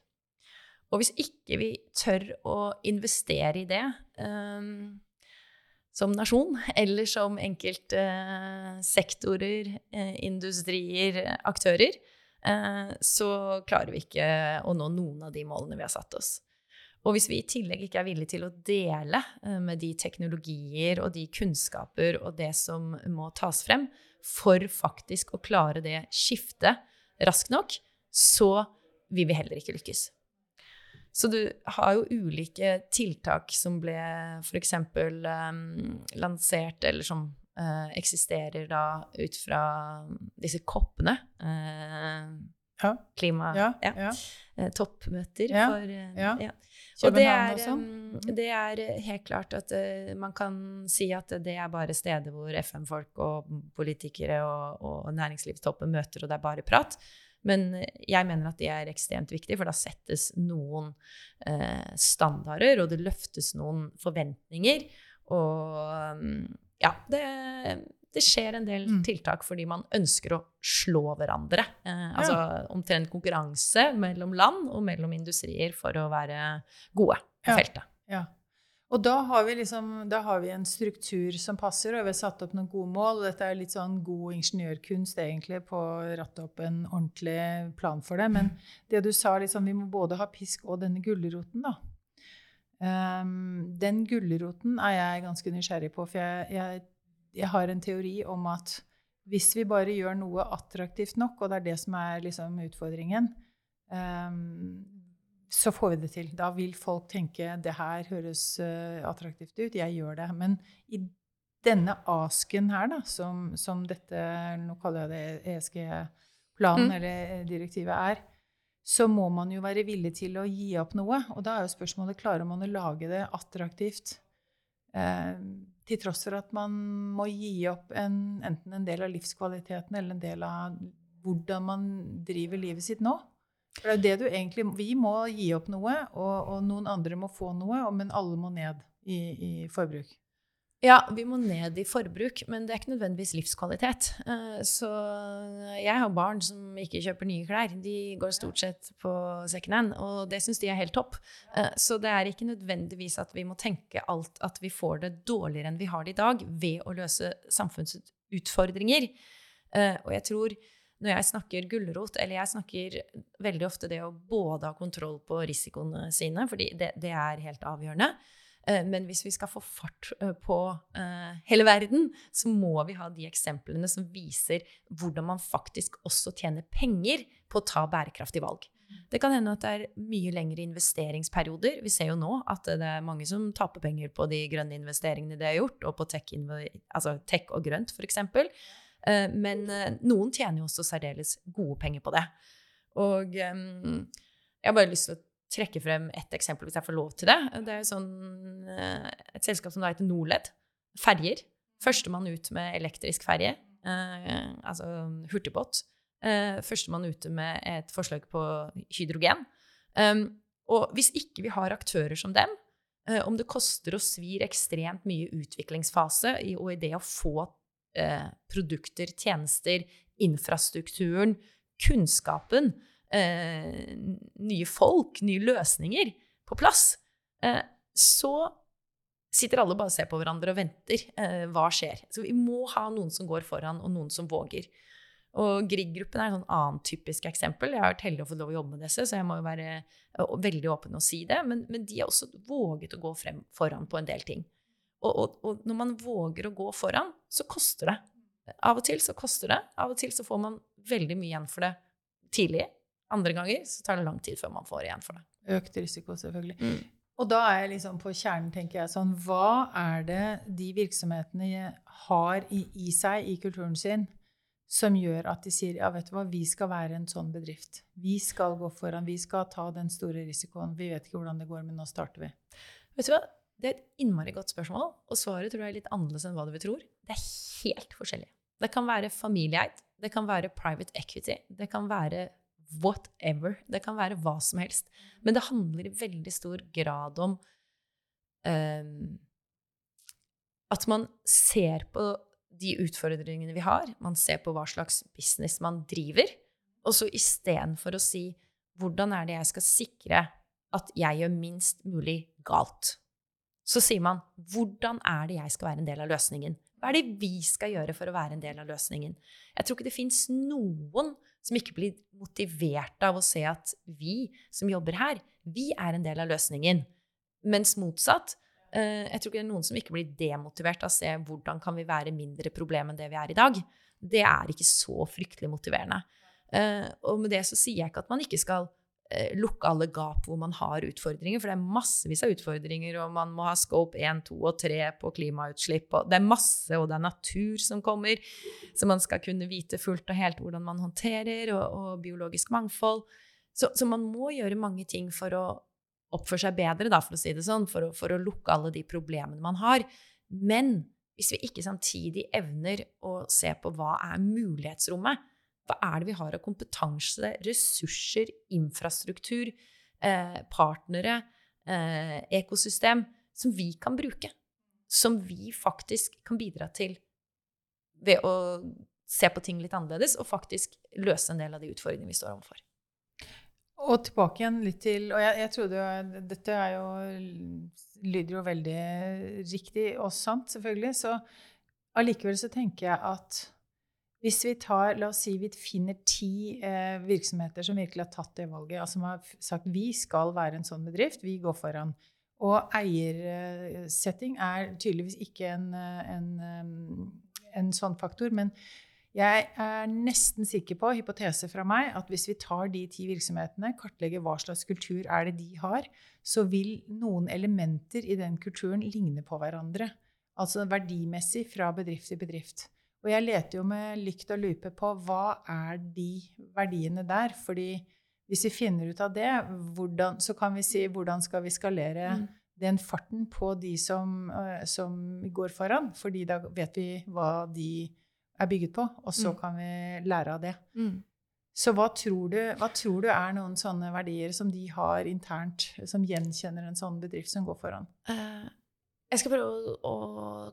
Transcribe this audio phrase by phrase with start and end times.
[0.95, 3.83] Og hvis ikke vi tør å investere i det
[4.23, 5.00] um,
[5.97, 11.93] som nasjon, eller som enkeltsektorer, eh, industrier, eh, aktører,
[12.47, 14.26] uh, så klarer vi ikke
[14.62, 16.31] å nå noen av de målene vi har satt oss.
[17.07, 19.21] Og hvis vi i tillegg ikke er villige til å dele
[19.62, 22.83] med de teknologier og de kunnskaper og det som
[23.15, 23.87] må tas frem,
[24.26, 26.83] for faktisk å klare det skiftet
[27.26, 27.78] raskt nok,
[28.11, 28.50] så
[29.14, 30.09] vil vi heller ikke lykkes.
[31.16, 31.38] Så du
[31.78, 33.97] har jo ulike tiltak som ble
[34.42, 34.75] f.eks.
[34.76, 35.61] Um,
[36.21, 37.23] lansert, eller som
[37.56, 38.83] uh, eksisterer da
[39.16, 39.62] ut fra
[40.37, 41.16] disse koppene.
[41.40, 42.37] Uh,
[42.83, 42.92] ja.
[43.18, 43.52] Klima...
[43.56, 44.12] Ja, ja.
[44.56, 45.90] Uh, toppmøter for
[46.40, 46.52] ja.
[47.04, 47.83] Og det er, um,
[48.25, 49.73] det er, helt klart at
[50.16, 50.56] man kan
[50.88, 56.30] si at det er bare steder hvor FN-folk og politikere og, og næringslivstoppen møter, og
[56.30, 56.97] det er bare prat.
[57.47, 57.68] Men
[58.09, 60.92] jeg mener at det er ekstremt viktig, for da settes noen
[61.47, 64.88] uh, standarder, og det løftes noen forventninger.
[65.37, 65.76] Og
[66.16, 66.47] um,
[66.83, 67.23] ja, det,
[68.16, 69.02] det skjer en del mm.
[69.04, 71.66] tiltak fordi man ønsker å slå hverandre.
[71.85, 72.38] Eh, altså
[72.73, 76.40] omtrent konkurranse mellom land og mellom industrier for å være
[76.96, 77.61] gode på ja.
[77.61, 77.92] feltet.
[78.11, 78.25] Ja.
[78.94, 82.18] Og da har, vi liksom, da har vi en struktur som passer, og vi har
[82.20, 83.18] satt opp noen gode mål.
[83.18, 88.02] og Dette er litt sånn god ingeniørkunst egentlig på å ratte opp en ordentlig plan
[88.06, 88.30] for det.
[88.37, 88.52] Men
[88.92, 91.75] det du sa, liksom, vi må både ha pisk og denne gulroten, da.
[92.76, 96.82] Um, den gulroten er jeg ganske nysgjerrig på, for jeg, jeg,
[97.37, 98.78] jeg, har en teori om at
[99.31, 103.28] hvis vi bare gjør noe attraktivt nok, og det er det som er liksom utfordringen,
[103.90, 104.85] um,
[105.50, 106.31] så får vi det til.
[106.38, 110.28] Da vil folk tenke det her høres uh, attraktivt ut, jeg gjør det.
[110.38, 110.57] Men
[110.95, 111.02] i
[111.66, 114.23] denne asken her, da, som, som dette
[114.62, 116.97] Nå kaller jeg det ESG-planen mm.
[116.99, 118.23] eller direktivet er,
[118.87, 121.19] så må man jo være villig til å gi opp noe.
[121.35, 124.21] Og da er jo spørsmålet klarer man å lage det attraktivt
[124.95, 125.35] eh,
[125.87, 126.75] til tross for at man
[127.16, 130.76] må gi opp en, enten en del av livskvaliteten eller en del av
[131.26, 131.88] hvordan man
[132.26, 133.16] driver livet sitt nå.
[133.76, 137.19] For det er det du egentlig Vi må gi opp noe, og, og noen andre
[137.19, 140.09] må få noe, men alle må ned i, i forbruk.
[140.85, 144.11] Ja, vi må ned i forbruk, men det er ikke nødvendigvis livskvalitet.
[144.28, 144.90] Eh, så
[145.80, 147.73] jeg har barn som ikke kjøper nye klær.
[147.80, 149.12] De går stort sett på
[149.49, 151.16] second hand, og det syns de er helt topp.
[151.56, 155.12] Eh, så det er ikke nødvendigvis at vi må tenke alt at vi får det
[155.26, 159.08] dårligere enn vi har det i dag, ved å løse samfunnsutfordringer.
[159.73, 160.60] Eh, og jeg tror
[161.00, 163.02] når jeg snakker gulrot, eller jeg snakker
[163.45, 167.65] veldig ofte det å både ha kontroll på risikoene sine, fordi det, det er helt
[167.69, 168.12] avgjørende,
[168.87, 170.59] men hvis vi skal få fart eh, på
[170.99, 176.35] eh, hele verden, så må vi ha de eksemplene som viser hvordan man faktisk også
[176.35, 178.67] tjener penger på å ta bærekraftige valg.
[179.11, 181.81] Det kan hende at det er mye lengre investeringsperioder.
[181.83, 185.39] Vi ser jo nå at det er mange som taper penger på de grønne investeringene
[185.39, 186.35] de har gjort, og på tech,
[186.95, 188.21] altså tech og grønt, f.eks.
[189.35, 189.67] Men
[190.07, 192.23] noen tjener jo også særdeles gode penger på det.
[193.02, 197.13] Og jeg har bare lyst til å trekke frem ett eksempel, hvis jeg får lov
[197.19, 197.39] til det.
[197.67, 198.09] Det er sånn,
[198.73, 200.50] eh, et selskap som da heter Norled.
[200.99, 201.43] Ferjer.
[201.85, 203.52] Førstemann ut med elektrisk ferje,
[203.85, 204.87] eh, altså
[205.30, 205.85] hurtigbåt.
[206.25, 208.43] Eh, Førstemann ute med et forslag på
[208.97, 209.45] hydrogen.
[209.97, 210.41] Um,
[210.73, 212.50] og hvis ikke vi har aktører som dem,
[213.09, 217.47] eh, om det koster og svir ekstremt mye utviklingsfase i, og i det å få
[217.97, 219.87] eh, produkter, tjenester,
[220.19, 221.37] infrastrukturen,
[221.80, 222.73] kunnskapen,
[223.14, 223.97] eh,
[224.42, 226.12] nye folk, nye løsninger
[226.47, 226.97] på plass,
[227.42, 227.62] eh,
[227.97, 228.34] så
[229.36, 231.06] sitter alle bare og ser på hverandre og venter.
[231.21, 232.06] Eh, hva skjer?
[232.12, 234.69] Så vi må ha noen som går foran, og noen som våger.
[235.36, 237.75] Og Grieg-gruppen er et sånn annet typisk eksempel.
[237.75, 239.45] Jeg har vært heldig å få lov å jobbe med disse, så jeg må jo
[239.45, 239.66] være
[240.16, 241.42] uh, veldig åpen og si det.
[241.45, 244.47] Men, men, de har også våget å gå frem foran på en del ting.
[245.04, 247.99] Og, og, og, når man våger å gå foran, så koster det.
[248.64, 249.60] Av og til så koster det.
[249.76, 250.56] Av og til så får man
[250.88, 251.75] veldig mye igjen for det
[252.32, 252.64] tidlig.
[253.14, 255.26] Andre ganger så tar det lang tid før man får igjen for det.
[255.56, 256.56] Økt risiko, selvfølgelig.
[256.58, 256.78] Mm.
[257.16, 260.25] Og da er jeg liksom på kjernen, tenker jeg sånn Hva er det
[260.58, 261.71] de virksomhetene
[262.06, 264.04] har i, i, seg, i kulturen sin,
[264.66, 267.84] som gjør at de sier ja, vet du hva, vi skal være en sånn bedrift.
[268.02, 269.06] Vi skal gå foran.
[269.06, 270.75] Vi skal ta den store risikoen.
[270.76, 272.32] Vi vet ikke hvordan det går, men nå starter vi.
[272.99, 273.23] Vet du hva?
[273.56, 276.45] Det er et innmari godt spørsmål, og svaret tror jeg er litt annerledes enn hva
[276.45, 276.82] du tror.
[277.08, 277.23] Det er
[277.62, 278.28] helt forskjellig.
[278.60, 279.80] Det kan være familieeid.
[279.97, 281.38] Det kan være private equity.
[281.49, 282.26] Det kan være
[282.83, 283.59] whatever.
[283.71, 284.91] Det kan være hva som helst.
[285.25, 287.37] Men det handler i veldig stor grad om
[288.47, 289.19] um,
[290.75, 292.09] at man ser på
[292.57, 296.31] de utfordringene vi har, man ser på hva slags business man driver,
[296.87, 298.31] og så istedenfor å si
[298.81, 300.23] hvordan er det jeg skal sikre
[300.76, 302.97] at jeg gjør minst mulig galt,
[303.67, 306.57] så sier man hvordan er det jeg skal være en del av løsningen?
[306.76, 309.17] Hva er det vi skal gjøre for å være en del av løsningen?
[309.57, 311.15] Jeg tror ikke det fins noen
[311.47, 316.04] som ikke blir motivert av å se at vi som jobber her, vi er en
[316.06, 316.82] del av løsningen.
[317.47, 318.35] Mens motsatt.
[318.75, 321.63] Eh, jeg tror ikke det er noen som ikke blir demotivert av å se hvordan
[321.63, 323.61] kan vi være mindre problem enn det vi er i dag.
[323.97, 326.02] Det er ikke så fryktelig motiverende.
[326.52, 328.69] Eh, og med det så sier jeg ikke at man ikke skal
[329.38, 333.34] lukke alle gap hvor man har utfordringer, for det er massevis av utfordringer, og man
[333.36, 336.97] må ha scope 1, 2 og 3 på klimautslipp, og det er masse, og det
[336.99, 338.21] er natur som kommer,
[338.76, 343.04] så man skal kunne vite fullt og helt hvordan man håndterer, og, og biologisk mangfold.
[343.56, 345.47] Så, så, man må gjøre mange ting for å
[346.16, 348.73] oppføre seg bedre, da, for å si det sånn, for å, for å lukke alle
[348.75, 349.86] de problemene man har.
[350.28, 350.78] Men
[351.16, 355.32] hvis vi ikke samtidig evner å se på hva er mulighetsrommet,
[355.67, 359.50] hva er det vi har av kompetanse, ressurser, infrastruktur,
[360.00, 361.23] eh, partnere,
[361.67, 364.31] eh, ekosystem, som vi kan bruke?
[364.87, 366.97] Som vi faktisk kan bidra til
[368.00, 368.63] ved å
[369.07, 372.35] se på ting litt annerledes og faktisk løse en del av de utfordringene vi står
[372.35, 372.63] overfor.
[373.87, 376.85] Og tilbake igjen litt til Og jeg, jeg trodde jo Dette jo,
[378.09, 378.85] lyder jo veldig
[379.52, 380.95] riktig og sant, selvfølgelig.
[380.97, 381.13] Så
[382.00, 383.43] allikevel så tenker jeg at
[384.25, 388.33] hvis vi tar, la oss si vi finner ti eh, virksomheter som virkelig har tatt
[388.41, 391.93] det valget, altså som har sagt vi skal være en sånn bedrift, vi går foran.
[392.45, 396.26] Og eiersetting er tydeligvis ikke en, en,
[397.57, 398.35] en sånn faktor.
[398.37, 398.50] Men
[399.17, 403.73] jeg er nesten sikker på, hypotese fra meg, at hvis vi tar de ti virksomhetene,
[403.81, 405.89] kartlegger hva slags kultur er det de har,
[406.21, 409.89] så vil noen elementer i den kulturen ligne på hverandre.
[410.37, 412.67] Altså verdimessig fra bedrift til bedrift.
[413.06, 416.10] Og jeg leter jo med lykt og lupe på hva er de
[416.56, 417.36] verdiene der.
[417.47, 417.71] fordi
[418.26, 419.30] hvis vi finner ut av det,
[419.76, 422.25] hvordan, så kan vi si hvordan skal vi skalere mm.
[422.58, 425.92] den farten på de som, uh, som, går foran.
[425.95, 427.86] fordi da vet vi hva de
[428.36, 429.38] er bygget på, og så mm.
[429.38, 430.56] kan vi lære av det.
[430.75, 430.97] Mm.
[431.56, 435.71] Så hva tror, du, hva tror, du, er noen sånne verdier som de har internt,
[435.88, 437.86] som gjenkjenner en sånn bedrift som går foran?
[438.10, 438.50] Uh,
[439.17, 439.95] jeg skal prøve å, å,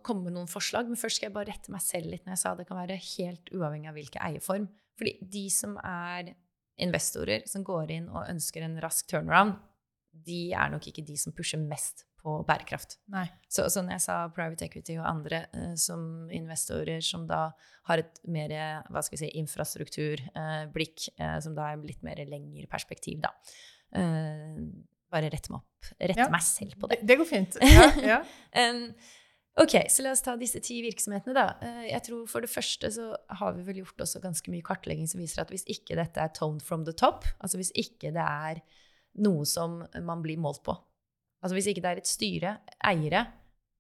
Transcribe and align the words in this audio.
komme 0.05 0.27
med 0.27 0.37
noen 0.37 0.49
forslag, 0.51 0.87
men 0.89 0.99
først 0.99 1.19
skal 1.19 1.29
jeg 1.29 1.35
bare 1.35 1.51
rette 1.51 1.73
meg 1.73 1.83
selv 1.83 2.09
litt 2.13 2.23
når 2.25 2.35
jeg 2.35 2.43
sa 2.43 2.55
det 2.57 2.65
kan 2.69 2.79
være 2.79 2.97
helt 2.97 3.51
uavhengig 3.53 3.91
av 3.91 3.99
hvilken 3.99 4.25
eierform. 4.29 4.69
Fordi 4.99 5.13
de 5.35 5.43
som 5.53 5.75
er 5.83 6.33
investorer, 6.81 7.45
som 7.49 7.65
går 7.65 7.93
inn 7.97 8.09
og 8.09 8.25
ønsker 8.31 8.65
en 8.65 8.79
rask 8.81 9.09
turnaround, 9.11 9.59
de 10.13 10.53
er 10.53 10.73
nok 10.73 10.87
ikke 10.89 11.05
de 11.05 11.15
som 11.17 11.33
pusher 11.35 11.61
mest 11.61 12.05
på 12.23 12.37
bærekraft. 12.47 12.97
Så, 13.51 13.65
så, 13.67 13.81
når 13.83 13.97
jeg 13.97 14.03
sa 14.05 14.17
private 14.31 14.67
equity 14.69 14.95
og 14.95 15.07
andre 15.09 15.43
eh, 15.51 15.73
som 15.79 16.29
investorer 16.31 17.03
som 17.03 17.25
da 17.27 17.49
har 17.89 18.03
et 18.03 18.21
mer 18.31 18.53
hva 18.87 19.03
skal 19.03 19.17
vi 19.17 19.23
si, 19.25 19.31
infrastrukturblikk, 19.41 21.09
eh, 21.17 21.25
eh, 21.27 21.37
som 21.43 21.57
da 21.57 21.73
er 21.73 21.83
litt 21.83 22.05
mer 22.05 22.23
lengre 22.29 22.69
perspektiv, 22.71 23.19
da. 23.25 23.33
Bare 25.13 25.31
rette 25.33 25.53
meg 25.53 25.61
opp. 25.61 25.91
Rette 25.99 26.25
ja. 26.25 26.29
meg 26.33 26.45
selv 26.45 26.77
på 26.81 26.89
det. 26.91 27.01
Det, 27.05 27.19
går 27.19 27.29
fint. 27.29 27.59
Ja, 27.77 27.89
ja. 28.01 28.19
um, 28.73 28.85
ok, 29.63 29.77
så 29.93 30.05
la 30.05 30.13
oss 30.15 30.23
ta 30.25 30.35
disse 30.39 30.61
ti 30.65 30.79
virksomhetene, 30.85 31.35
da. 31.37 31.73
jeg 31.87 32.05
tror 32.07 32.23
For 32.31 32.45
det 32.45 32.51
første 32.51 32.89
så 32.93 33.11
har 33.39 33.57
vi 33.57 33.67
vel 33.67 33.83
gjort 33.83 34.05
også 34.07 34.21
ganske 34.23 34.53
mye 34.53 34.65
kartlegging 34.65 35.09
som 35.09 35.21
viser 35.21 35.43
at 35.43 35.53
hvis 35.53 35.67
ikke 35.69 35.97
dette 35.99 36.21
er 36.21 36.33
toned 36.33 36.65
from 36.65 36.87
the 36.87 36.95
top, 36.97 37.27
altså 37.39 37.61
hvis 37.61 37.73
ikke 37.77 38.13
det 38.15 38.25
er 38.25 38.63
noe 39.21 39.45
som 39.45 39.83
man 40.01 40.25
blir 40.25 40.41
målt 40.41 40.63
på 40.65 40.73
Altså 41.43 41.57
hvis 41.57 41.69
ikke 41.73 41.83
det 41.83 41.89
er 41.91 41.99
et 41.99 42.07
styre, 42.07 42.51
eiere, 42.87 43.25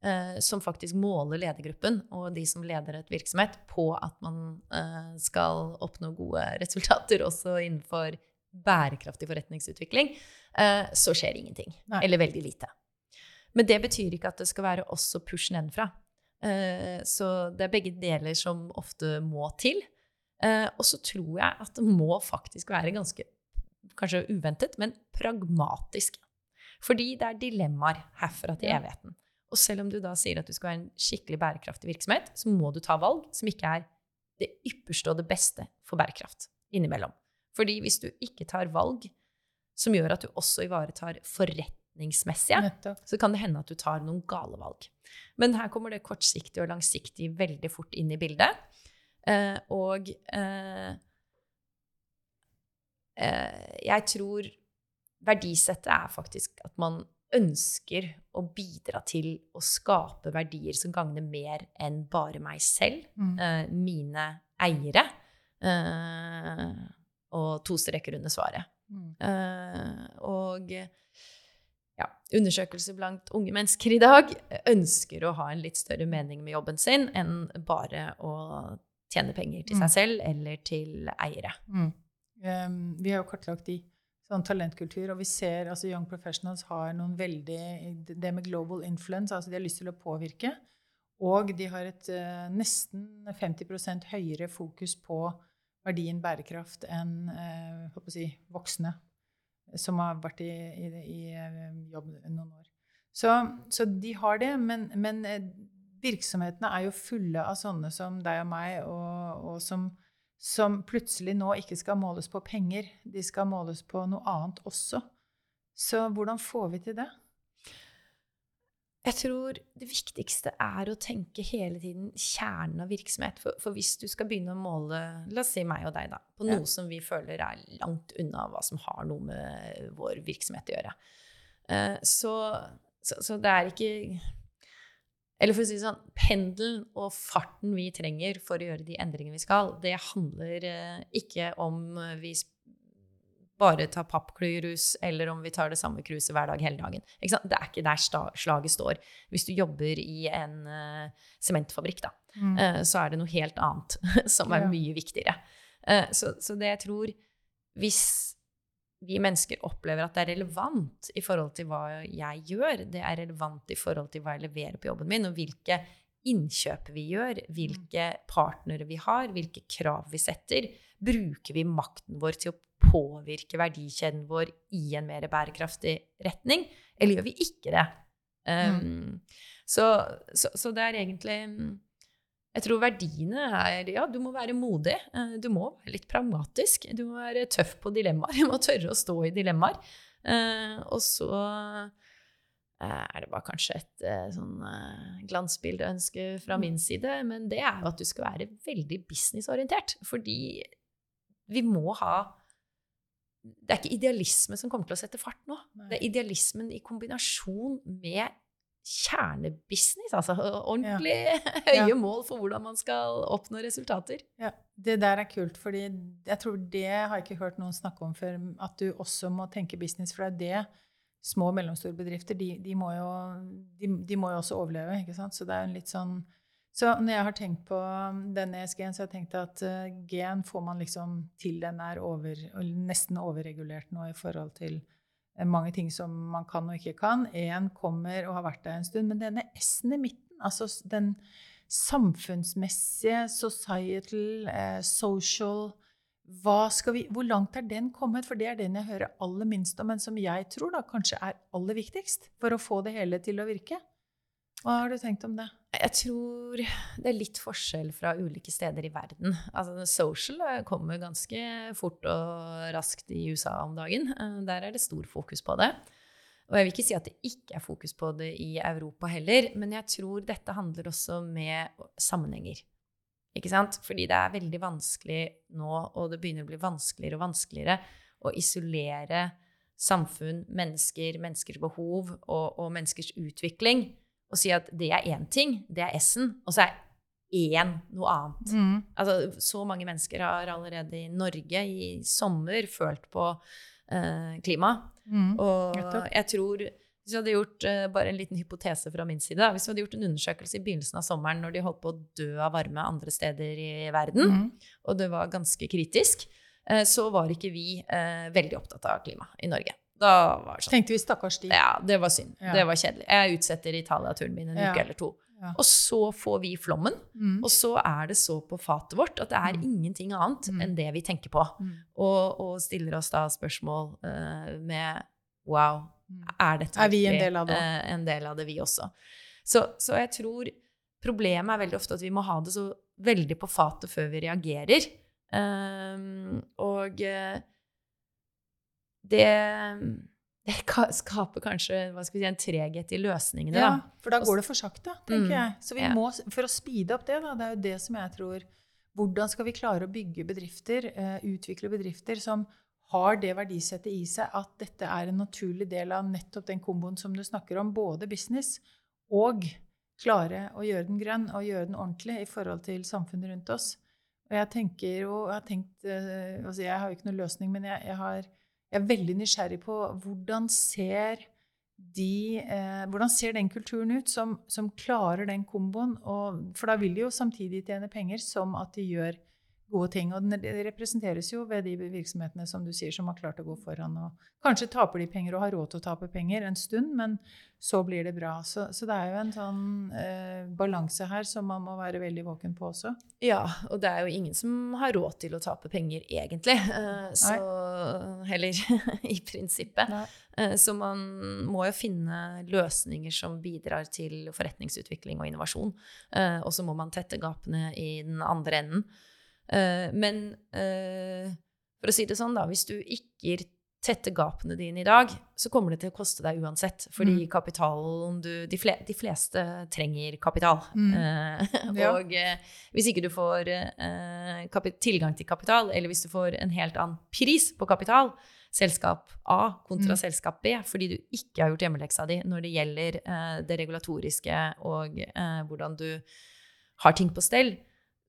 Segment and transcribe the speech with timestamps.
[0.03, 5.13] eh, som faktisk måler ledergruppen og de som leder et virksomhet, på at man eh,
[5.23, 8.19] skal oppnå gode resultater også innenfor
[8.67, 10.19] bærekraftig forretningsutvikling, eh,
[10.53, 11.71] så skjer ingenting.
[11.89, 12.03] Nei.
[12.05, 12.67] Eller veldig lite.
[13.57, 15.87] Men det betyr ikke at det skal være også push nedenfra.
[16.43, 19.79] Eh, så det er begge deler som ofte må til.
[20.43, 23.25] Eh, og så tror jeg at det må faktisk være ganske,
[23.99, 26.19] kanskje uventet, men pragmatisk.
[26.83, 29.15] Fordi det er dilemmaer herfra til evigheten.
[29.53, 32.51] Og selv om du da sier at du skal være en skikkelig bærekraftig virksomhet, så
[32.51, 33.85] må du ta valg som ikke er
[34.41, 37.13] det ypperste og det beste for bærekraft innimellom.
[37.53, 39.05] Fordi hvis du ikke tar valg
[39.75, 44.21] som gjør at du også ivaretar forretningsmessige, så kan det hende at du tar noen
[44.29, 44.89] gale valg.
[45.41, 48.59] Men her kommer det kortsiktige og langsiktige veldig fort inn i bildet.
[49.27, 50.91] Eh, og eh,
[53.17, 54.49] eh, jeg tror
[55.23, 57.01] verdisettet er faktisk at man
[57.33, 58.07] ønsker
[58.37, 63.33] å bidra til å skape verdier som gagner mer enn bare meg selv, mm.
[63.39, 64.25] uh, mine
[64.61, 65.03] eiere,
[65.65, 66.83] uh,
[67.33, 68.72] og to streker under svaret.
[68.93, 69.09] Mm.
[69.17, 74.33] Uh, og ja, undersøkelser blant unge mennesker i dag
[74.69, 78.33] ønsker å ha en litt større mening med jobben sin enn bare å
[79.13, 79.93] tjene penger til seg mm.
[79.93, 81.53] selv eller til eiere.
[81.73, 83.79] Um, vi har jo kartlagt de
[84.27, 85.13] sånn talentkultur.
[85.13, 89.59] Og vi ser altså Young Professionals har noen veldig Det med global influence, altså de
[89.59, 90.53] har lyst til å påvirke.
[91.23, 93.05] Og de har et uh, nesten
[93.39, 95.27] 50% høyere fokus på
[95.83, 98.93] verdien bærekraft enn uh, si, voksne
[99.79, 102.69] som har vært i, i, i uh, jobb noen år.
[103.13, 103.29] Så,
[103.69, 105.21] så, de har det, men, men
[106.01, 109.91] virksomhetene er jo fulle av sånne som deg og meg, og, og som
[110.43, 112.89] som plutselig nå ikke skal måles på penger.
[113.07, 114.99] De skal måles på noe annet også.
[115.73, 117.07] Så hvordan får vi til det?
[119.03, 123.41] Jeg tror det viktigste er å tenke hele tiden kjernen av virksomhet.
[123.43, 126.21] For, for, hvis du skal begynne å måle, la oss si meg og deg, da,
[126.39, 126.69] på noe ja.
[126.71, 130.95] som vi føler er langt unna hva som har noe med vår virksomhet å gjøre,
[131.73, 132.33] uh, så,
[133.03, 133.91] så, så det er ikke
[135.43, 138.95] eller for å si det sånn, pendelen og farten vi trenger for å gjøre de
[139.03, 142.37] endringene vi skal, det handler uh, ikke om vi
[143.63, 147.03] bare tar pappklyrus, eller om vi tar det samme kruset hver dag hele dagen.
[147.23, 148.03] Det er ikke der
[148.37, 149.01] slaget står.
[149.33, 150.59] Hvis du jobber i en
[151.43, 152.53] sementfabrikk, uh, da, mm.
[152.59, 153.97] uh, så er det noe helt annet
[154.37, 155.37] som er mye viktigere.
[155.87, 157.11] Uh, så, så, det jeg tror
[157.79, 158.03] Hvis
[159.03, 163.17] vi mennesker opplever at det er relevant i forhold til hva jeg gjør, det er
[163.19, 165.81] relevant i forhold til hva jeg leverer på jobben min, og hvilke
[166.29, 170.69] innkjøp vi gjør, hvilke partnere vi har, hvilke krav vi setter,
[171.03, 176.67] bruker vi makten vår til å påvirke verdikjeden vår i en mer bærekraftig retning,
[176.99, 177.87] eller gjør vi ikke det?
[178.43, 179.11] Um, mm.
[179.65, 179.87] så,
[180.35, 181.37] så, så, det er egentlig
[182.51, 184.97] Jeg tror verdiene er Ja, du må være modig.
[185.15, 186.89] Eh, du må være litt pragmatisk.
[186.91, 188.35] Du må være tøff på dilemmaer.
[188.43, 189.79] Du må tørre å stå i dilemmaer.
[190.23, 191.87] Uh, og så uh,
[192.83, 194.59] er det bare kanskje et sånn
[195.27, 196.83] glansbildeønske fra min mm.
[196.83, 199.95] side, men det er jo at du skal være veldig businessorientert.
[200.03, 200.39] Fordi
[201.53, 202.17] vi må ha
[203.43, 205.57] det er ikke idealisme som kommer til å sette fart nå.
[205.75, 205.89] Nei.
[205.91, 208.39] Det er idealismen i kombinasjon med
[208.83, 210.13] kjernebusiness.
[210.15, 211.39] Altså ordentlig ja.
[211.67, 211.97] høye ja.
[211.99, 214.23] mål for hvordan man skal oppnå resultater.
[214.39, 218.07] Ja, Det der er kult, fordi jeg tror det har jeg ikke hørt noen snakke
[218.07, 218.39] om før.
[218.63, 220.15] At du også må tenke business.
[220.15, 220.63] For det er det
[221.23, 223.09] små og mellomstore bedrifter de, de, må jo,
[223.79, 224.99] de, de, må jo, også overleve.
[225.01, 225.35] ikke sant?
[225.35, 226.17] Så det er en litt sånn
[226.73, 229.91] så når jeg har tenkt på um, denne ESG-en, så har jeg tenkt at uh,
[230.09, 235.45] G-en får man liksom til den er over, nesten overregulert nå i forhold til uh,
[235.45, 237.27] mange ting som man kan og ikke kan.
[237.29, 239.11] E-en kommer og har vært der en stund.
[239.11, 241.13] Men denne S-en i midten, altså den
[241.69, 245.75] samfunnsmessige, societal, uh, social
[246.23, 248.25] vi, Hvor langt er den kommet?
[248.25, 251.19] For det er den jeg hører aller minst om, men som jeg tror da kanskje
[251.21, 253.77] er aller viktigst for å få det hele til å virke.
[254.63, 255.45] Hva har du tenkt om det?
[255.75, 256.59] Jeg tror
[257.03, 259.33] det er litt forskjell fra ulike steder i verden.
[259.51, 261.39] Altså, social eh, kommer ganske
[261.75, 264.07] fort og raskt i USA om dagen.
[264.13, 265.67] Eh, der er det stor fokus på det.
[266.47, 269.49] Og jeg vil ikke si at det ikke er fokus på det i Europa heller,
[269.59, 272.61] men jeg tror dette handler også med sammenhenger.
[273.35, 273.81] Ikke sant?
[273.83, 275.23] Fordi det er veldig vanskelig
[275.59, 277.77] nå, og det begynner å bli vanskeligere og vanskeligere,
[278.23, 279.25] å isolere
[279.75, 283.89] samfunn, mennesker, menneskers behov og, og menneskers utvikling
[284.33, 286.79] og si at det er én ting, det er S-en, og så er
[287.33, 288.53] én noe annet.
[288.53, 288.77] Mm.
[288.99, 294.75] Altså, så mange mennesker har allerede i Norge i sommer følt på eh, klima.
[295.09, 295.35] Mm.
[295.41, 295.77] Og
[296.13, 299.65] jeg tror hvis vi hadde gjort eh, bare en liten hypotese fra min side, hvis
[299.67, 302.29] vi hadde gjort en undersøkelse i begynnelsen av sommeren når de holdt på å dø
[302.37, 304.69] av varme andre steder i verden, mm.
[304.87, 306.23] og det var ganske kritisk,
[306.69, 309.75] eh, så var ikke vi veldig opptatt av klima i Norge.
[310.03, 310.13] Da
[310.43, 310.75] var det sånn.
[310.77, 311.51] Tenkte vi stakkars de.
[311.53, 312.35] Ja, det var synd.
[312.43, 312.55] Ja.
[312.57, 313.05] Det var kjedelig.
[313.07, 314.71] Jeg utsetter Italia-turen min en ja.
[314.73, 315.13] uke eller to.
[315.43, 315.51] Ja.
[315.59, 317.39] Og så får vi flommen, mm.
[317.43, 319.65] og så er det så på fatet vårt at det er mm.
[319.67, 320.61] ingenting annet mm.
[320.63, 321.43] enn det vi tenker på.
[321.59, 321.73] Mm.
[321.99, 325.03] Og, og, stiller oss da spørsmål uh, med
[325.49, 326.21] Wow, mm.
[326.39, 327.59] er dette er vi en del av det?
[327.59, 328.87] Uh, en del av det, vi også.
[329.43, 330.47] Så, så, jeg tror
[331.03, 332.69] problemet er veldig ofte at vi må ha det så
[333.03, 334.87] veldig på fatet før vi reagerer.
[335.33, 337.35] Um, og uh,
[339.03, 339.27] det,
[340.47, 340.55] det
[340.95, 343.59] skaper kanskje si, en treghet i løsningene.
[343.59, 345.53] Ja, for da går det for sakte, tenker mm, jeg.
[345.63, 345.93] Så vi ja.
[345.95, 348.49] må, for å speede opp det, da, det er jo det som jeg tror
[348.93, 352.43] Hvordan skal vi klare å bygge bedrifter, uh, utvikle bedrifter som
[352.93, 356.99] har det verdisettet i seg at dette er en naturlig del av nettopp den komboen
[357.01, 358.59] som du snakker om, både business
[359.09, 359.47] og
[359.97, 363.71] klare å gjøre den grønn og gjøre den ordentlig i forhold til samfunnet rundt oss.
[364.29, 367.49] Og jeg tenker jo, jeg har tenkt, uh, altså jeg har jo ikke noen løsning,
[367.55, 368.29] men jeg, jeg har
[368.73, 371.21] jeg er veldig nysgjerrig på hvordan ser,
[371.77, 375.93] de, eh, hvordan ser den kulturen ut som, som klarer den komboen?
[376.01, 379.19] Og, for da vil de jo samtidig tjene penger som at de gjør
[379.71, 380.13] gode ting.
[380.13, 383.55] Og det representeres jo ved de virksomhetene som du sier, som har klart å gå
[383.63, 383.97] foran.
[383.97, 387.17] og Kanskje taper de penger og har råd til å tape penger en stund, men
[387.63, 388.35] så blir det bra.
[388.43, 389.61] Så, så det er jo en sånn
[389.95, 392.91] eh, balanse her som man må være veldig våken på også.
[393.23, 396.57] Ja, og det er jo ingen som har råd til å tape penger, egentlig.
[396.59, 397.37] Eh, så
[398.27, 398.59] heller
[399.15, 399.95] i prinsippet.
[400.37, 401.07] Eh, så man
[401.47, 405.73] må jo finne løsninger som bidrar til forretningsutvikling og innovasjon.
[406.19, 408.85] Eh, og så må man tette gapene i den andre enden.
[409.51, 411.27] Uh, men uh,
[411.81, 413.43] for å si det sånn, da, hvis du ikke
[413.83, 416.85] tetter gapene dine i dag, så kommer det til å koste deg uansett.
[416.95, 417.31] Fordi mm.
[417.31, 419.41] kapitalen du de, fle, de, fleste
[419.73, 420.61] trenger kapital.
[420.71, 420.93] Mm.
[420.95, 421.89] Uh, ja.
[421.97, 422.13] Og
[422.71, 423.51] hvis ikke du får
[424.79, 428.13] tilgang til kapital, eller hvis du får en helt annen pris på kapital,
[428.53, 429.99] selskap A kontra mm.
[429.99, 432.97] selskap B, fordi du ikke har gjort hjemmeleksa di når det gjelder
[433.49, 434.99] det regulatoriske og
[435.49, 435.87] hvordan du
[436.85, 437.55] har ting på stell,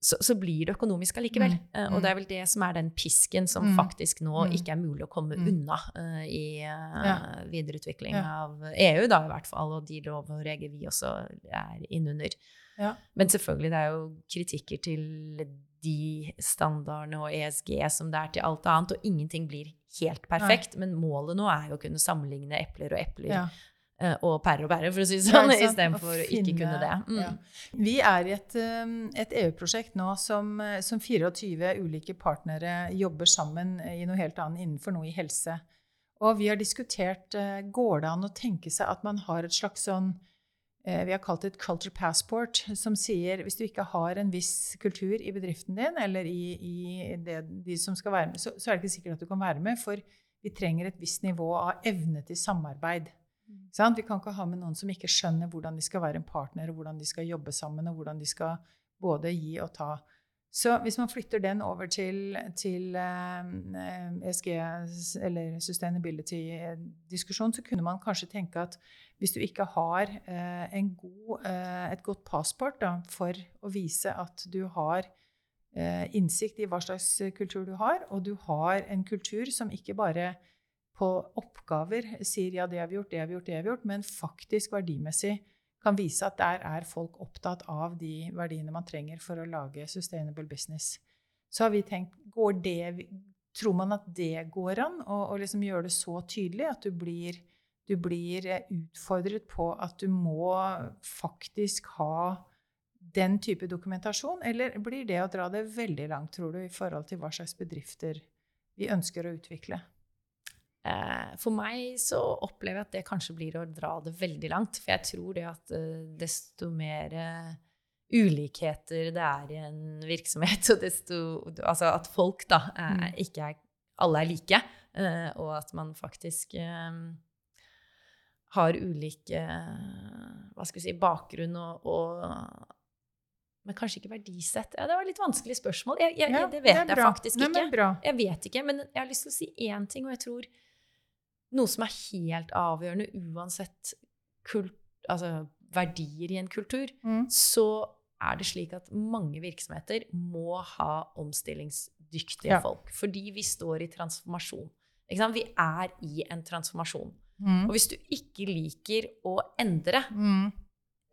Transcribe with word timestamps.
så, 0.05 0.17
så, 0.21 0.35
blir 0.37 0.67
det 0.67 0.75
økonomisk 0.75 1.17
allikevel. 1.17 1.55
Mm. 1.57 1.69
Uh, 1.73 1.95
og 1.95 2.03
det 2.03 2.09
er 2.11 2.17
vel 2.19 2.27
det 2.29 2.41
som 2.51 2.61
er 2.67 2.75
den 2.77 2.91
pisken 2.93 3.47
som 3.49 3.65
Mm. 3.71 3.75
faktisk 3.79 4.21
nå 4.21 4.45
Mm. 4.45 4.53
ikke 4.57 4.71
er 4.75 4.81
mulig 4.81 5.05
å 5.07 5.09
komme 5.09 5.35
Mm. 5.39 5.47
unna 5.49 5.77
uh, 5.97 6.21
i 6.25 6.61
uh, 6.61 7.05
Ja. 7.05 7.15
videreutvikling 7.49 8.13
Ja. 8.13 8.43
av 8.45 8.61
EU, 8.75 9.07
da 9.07 9.23
i 9.25 9.31
hvert 9.31 9.47
fall, 9.49 9.73
og 9.73 9.87
de 9.87 10.01
lov 10.05 10.29
og 10.29 10.45
regler 10.45 10.69
vi 10.69 10.85
også 10.85 11.27
er 11.51 11.81
innunder. 11.89 12.29
Ja. 12.77 12.95
Men 13.15 13.27
selvfølgelig, 13.27 13.69
det 13.71 13.79
er 13.81 13.89
jo 13.91 14.15
kritikker 14.29 14.81
til 14.83 15.47
de 15.85 16.33
standardene 16.41 17.19
og 17.21 17.31
ESG 17.33 17.89
som 17.93 18.09
det 18.11 18.19
er 18.19 18.31
til 18.33 18.41
alt 18.43 18.65
annet, 18.65 18.91
og 18.91 19.03
ingenting 19.05 19.47
blir 19.47 19.73
helt 20.01 20.27
perfekt. 20.27 20.75
Men 20.77 20.93
målet 20.95 21.37
nå 21.37 21.45
er 21.49 21.69
jo 21.69 21.77
å 21.77 21.81
kunne 21.81 22.01
sammenligne 22.01 22.57
epler 22.59 22.91
og 22.93 22.99
epler 22.99 23.29
Ja. 23.29 23.47
Og 23.95 24.41
pære 24.43 24.65
og 24.65 24.71
pære, 24.71 24.89
for 24.91 25.05
å 25.05 25.07
si 25.07 25.21
Ja, 25.21 25.23
sånn, 25.23 25.51
sant? 25.53 25.61
istedenfor 25.69 26.17
Å 26.19 26.25
ikke 26.27 26.55
kunne 26.59 26.79
det. 26.81 26.95
Mm. 27.07 27.19
ja. 27.21 27.29
Vi 27.85 27.93
er 28.03 28.27
i 28.27 28.33
et, 28.35 28.57
um, 28.59 28.97
et 29.15 29.35
EU-prosjekt 29.43 29.95
nå 29.95 30.09
som, 30.19 30.59
eh, 30.59 30.81
som 30.83 30.99
24 30.99 31.77
ulike 31.79 32.17
partnere 32.19 32.89
jobber 32.91 33.29
sammen 33.29 33.77
i 33.93 34.03
noe 34.07 34.19
helt 34.19 34.41
annet 34.43 34.65
innenfor 34.65 34.97
noe 34.97 35.07
i 35.07 35.15
helse. 35.15 35.55
Og 36.23 36.37
vi 36.39 36.47
har 36.51 36.59
diskutert 36.59 37.35
eh, 37.35 37.61
går 37.63 38.03
det 38.03 38.11
an 38.11 38.27
å 38.27 38.35
tenke 38.35 38.71
seg 38.71 38.91
at 38.91 39.03
man 39.07 39.19
har 39.25 39.47
et 39.47 39.55
slags 39.55 39.87
sånn 39.87 40.13
eh, 40.87 41.03
vi 41.07 41.15
har 41.15 41.23
kalt 41.23 41.43
det 41.43 41.53
et 41.53 41.59
culture 41.61 41.91
passport, 41.95 42.63
som 42.77 42.95
sier 42.99 43.43
hvis 43.43 43.59
du 43.59 43.65
ikke 43.67 43.87
har 43.91 44.21
en 44.21 44.31
viss 44.31 44.75
kultur 44.81 45.15
i 45.19 45.33
bedriften 45.35 45.79
din, 45.79 45.99
eller 45.99 46.27
i, 46.27 46.55
i 46.55 46.77
det, 47.23 47.41
de 47.65 47.79
som 47.79 47.97
skal 47.99 48.15
være 48.15 48.31
med, 48.31 48.43
så, 48.43 48.55
så 48.55 48.71
er 48.71 48.75
det 48.75 48.85
ikke 48.85 48.95
sikkert 48.97 49.17
at 49.17 49.25
du 49.25 49.31
kan 49.31 49.43
være 49.43 49.63
med, 49.63 49.79
for 49.81 49.99
vi 50.45 50.53
trenger 50.55 50.87
et 50.87 50.99
visst 51.01 51.23
nivå 51.25 51.49
av 51.57 51.85
evne 51.87 52.21
til 52.27 52.37
samarbeid. 52.37 53.09
Sant? 53.75 53.97
Vi 53.97 54.05
kan 54.07 54.21
ikke 54.21 54.33
ha 54.35 54.45
med 54.49 54.61
noen 54.61 54.75
som 54.77 54.89
ikke 54.89 55.09
skjønner 55.11 55.49
hvordan 55.51 55.77
de 55.77 55.83
skal 55.85 56.03
være 56.03 56.21
en 56.21 56.27
partner, 56.27 56.69
og 56.71 56.79
hvordan 56.79 56.99
de 56.99 57.07
skal 57.07 57.27
jobbe 57.27 57.53
sammen, 57.53 57.87
og 57.91 57.97
hvordan 57.99 58.19
de 58.21 58.27
skal 58.29 58.57
både 59.01 59.33
gi 59.35 59.57
og 59.61 59.73
ta. 59.75 59.95
Så 60.55 60.77
hvis 60.85 60.95
man 60.97 61.09
flytter 61.11 61.41
den 61.43 61.61
over 61.61 61.89
til, 61.91 62.37
til 62.55 62.95
eh, 62.95 64.29
ESG, 64.29 64.47
eller 65.27 65.59
sustainability-diskusjon, 65.59 67.53
så 67.53 67.63
kunne 67.65 67.83
man 67.83 67.99
kanskje 67.99 68.29
tenke 68.31 68.63
at 68.63 68.77
hvis 69.19 69.35
du 69.35 69.41
ikke 69.43 69.67
har 69.75 70.07
eh, 70.31 70.79
god, 70.95 71.43
eh, 71.45 71.91
et 71.91 72.03
godt 72.03 72.23
passport 72.23 72.79
da, 72.79 72.93
for 73.11 73.35
å 73.35 73.71
vise 73.73 74.15
at 74.15 74.47
du 74.53 74.61
har 74.77 75.03
eh, 75.75 76.07
innsikt 76.15 76.63
i 76.63 76.69
hva 76.71 76.79
slags 76.79 77.09
kultur 77.35 77.67
du 77.67 77.75
har, 77.75 78.07
og 78.09 78.23
du 78.23 78.37
har 78.47 78.87
en 78.87 79.03
kultur 79.03 79.51
som 79.51 79.71
ikke 79.75 79.93
bare 79.99 80.37
på 80.95 81.07
oppgaver 81.41 82.07
sier 82.23 82.61
ja, 82.61 82.67
det 82.67 82.79
har 82.79 82.87
vi 82.87 82.97
gjort, 82.99 83.11
det 83.11 83.19
har 83.19 83.27
vi 83.27 83.35
gjort, 83.35 83.45
det 83.45 83.57
har 83.57 83.65
vi 83.65 83.71
gjort, 83.73 83.85
men 83.89 84.05
faktisk 84.05 84.73
verdimessig 84.75 85.35
kan 85.85 85.97
vise 85.97 86.25
at 86.25 86.39
der 86.39 86.63
er 86.65 86.87
folk 86.89 87.19
opptatt 87.21 87.65
av 87.69 87.97
de 87.99 88.31
verdiene 88.33 88.73
man 88.73 88.87
trenger 88.87 89.21
for 89.21 89.37
å 89.37 89.47
lage 89.49 89.85
sustainable 89.91 90.47
business. 90.49 90.95
Så 91.49 91.67
har 91.67 91.73
vi 91.75 91.83
tenkt 91.85 92.15
går 92.33 92.61
det, 92.65 93.07
Tror 93.55 93.71
man 93.71 93.95
at 93.95 94.03
det 94.11 94.49
går 94.51 94.81
an, 94.83 94.97
å 95.07 95.37
liksom 95.39 95.61
gjøre 95.63 95.85
det 95.85 95.93
så 95.95 96.17
tydelig 96.27 96.65
at 96.67 96.83
du 96.83 96.91
blir, 96.91 97.37
du 97.87 97.93
blir 97.95 98.49
utfordret 98.67 99.45
på 99.47 99.69
at 99.79 99.95
du 100.01 100.09
må 100.11 100.49
faktisk 101.07 101.87
ha 101.95 102.35
den 103.15 103.37
type 103.39 103.69
dokumentasjon, 103.71 104.43
eller 104.43 104.75
blir 104.83 105.07
det 105.07 105.21
å 105.23 105.29
dra 105.31 105.47
det 105.53 105.63
veldig 105.71 106.09
langt, 106.11 106.33
tror 106.35 106.51
du, 106.51 106.65
i 106.65 106.73
forhold 106.73 107.07
til 107.07 107.21
hva 107.21 107.31
slags 107.31 107.55
bedrifter 107.55 108.19
vi 108.75 108.91
ønsker 108.91 109.23
å 109.23 109.35
utvikle? 109.37 109.79
Eh, 110.85 111.35
For 111.41 111.49
meg 111.55 111.95
så 112.01 112.19
opplever 112.45 112.81
jeg 112.83 112.85
at 112.87 112.91
det 112.99 113.05
kanskje 113.07 113.33
blir 113.37 113.55
å 113.57 113.65
dra 113.65 113.95
det 114.05 114.13
veldig 114.19 114.49
langt. 114.53 114.77
For 114.83 114.93
jeg 114.93 115.07
tror 115.11 115.33
det 115.37 115.45
at 115.49 115.71
eh, 115.73 116.03
desto 116.21 116.69
mer 116.69 117.15
eh, 117.17 117.53
ulikheter 118.15 119.09
det 119.15 119.23
er 119.25 119.51
i 119.55 119.59
en 119.65 119.79
virksomhet, 120.05 120.69
og 120.75 120.81
desto 120.83 121.19
Altså 121.65 121.89
at 121.95 122.07
folk 122.13 122.45
da 122.51 122.61
er, 122.75 122.95
Mm. 123.01 123.21
ikke 123.25 123.49
er 123.51 123.55
Alle 124.05 124.21
er 124.21 124.29
like, 124.29 124.61
og 125.39 125.49
at 125.57 125.73
man 125.73 125.93
faktisk 125.95 126.53
har 128.55 128.77
ulik 128.79 129.29
eh, 129.35 129.67
Hva 130.55 130.63
skal 130.67 130.79
vi 130.79 130.83
si 130.85 130.93
bakgrunn 130.99 131.55
og, 131.59 131.85
og 131.89 132.71
men 133.65 133.73
kanskje 133.73 133.97
ikke 133.97 134.11
verdisett. 134.11 134.75
Ja, 134.77 134.85
det 134.85 134.93
var 134.93 135.01
et 135.01 135.09
litt 135.09 135.17
vanskelig 135.23 135.55
spørsmål. 135.57 135.97
Jeg, 135.97 136.13
jeg, 136.19 136.29
Ja, 136.35 136.43
det 136.45 136.59
vet 136.61 136.83
det 136.85 136.93
jeg 136.93 137.01
faktisk 137.01 137.39
Nei, 137.41 137.47
ikke. 137.49 137.63
men. 137.73 137.95
Jeg 138.05 138.15
vet 138.19 138.45
ikke, 138.51 138.61
men 138.67 138.81
jeg 138.83 138.99
har 138.99 139.07
lyst 139.09 139.25
til 139.25 139.31
å 139.31 139.33
si 139.33 139.47
én 139.65 139.87
ting, 139.89 140.05
og 140.05 140.13
jeg 140.13 140.21
tror 140.21 140.45
noe 141.55 141.67
som 141.71 141.83
er 141.85 141.93
helt 142.11 142.51
avgjørende 142.51 143.07
uansett 143.33 143.93
kult, 144.45 144.73
altså, 145.09 145.47
verdier 145.75 146.31
i 146.31 146.37
en 146.39 146.47
kultur, 146.51 146.87
Mm. 147.03 147.25
så 147.29 147.85
er 148.21 148.37
det 148.37 148.45
slik 148.47 148.73
at 148.73 148.91
mange 148.91 149.41
virksomheter 149.43 150.05
må 150.13 150.61
ha 150.63 151.03
omstillingsdyktige 151.17 152.51
Ja. 152.51 152.59
folk. 152.61 152.89
Fordi 152.93 153.31
vi 153.33 153.41
står 153.43 153.81
i 153.83 153.87
transformasjon. 153.87 154.69
Vi 155.09 155.43
er 155.57 155.89
i 156.01 156.23
en 156.31 156.41
transformasjon. 156.43 157.13
Mm. 157.41 157.65
Og 157.67 157.71
hvis 157.75 157.89
du 157.89 157.95
ikke 158.09 158.45
liker 158.47 159.09
å 159.25 159.37
endre, 159.59 160.05
Mm. 160.11 160.53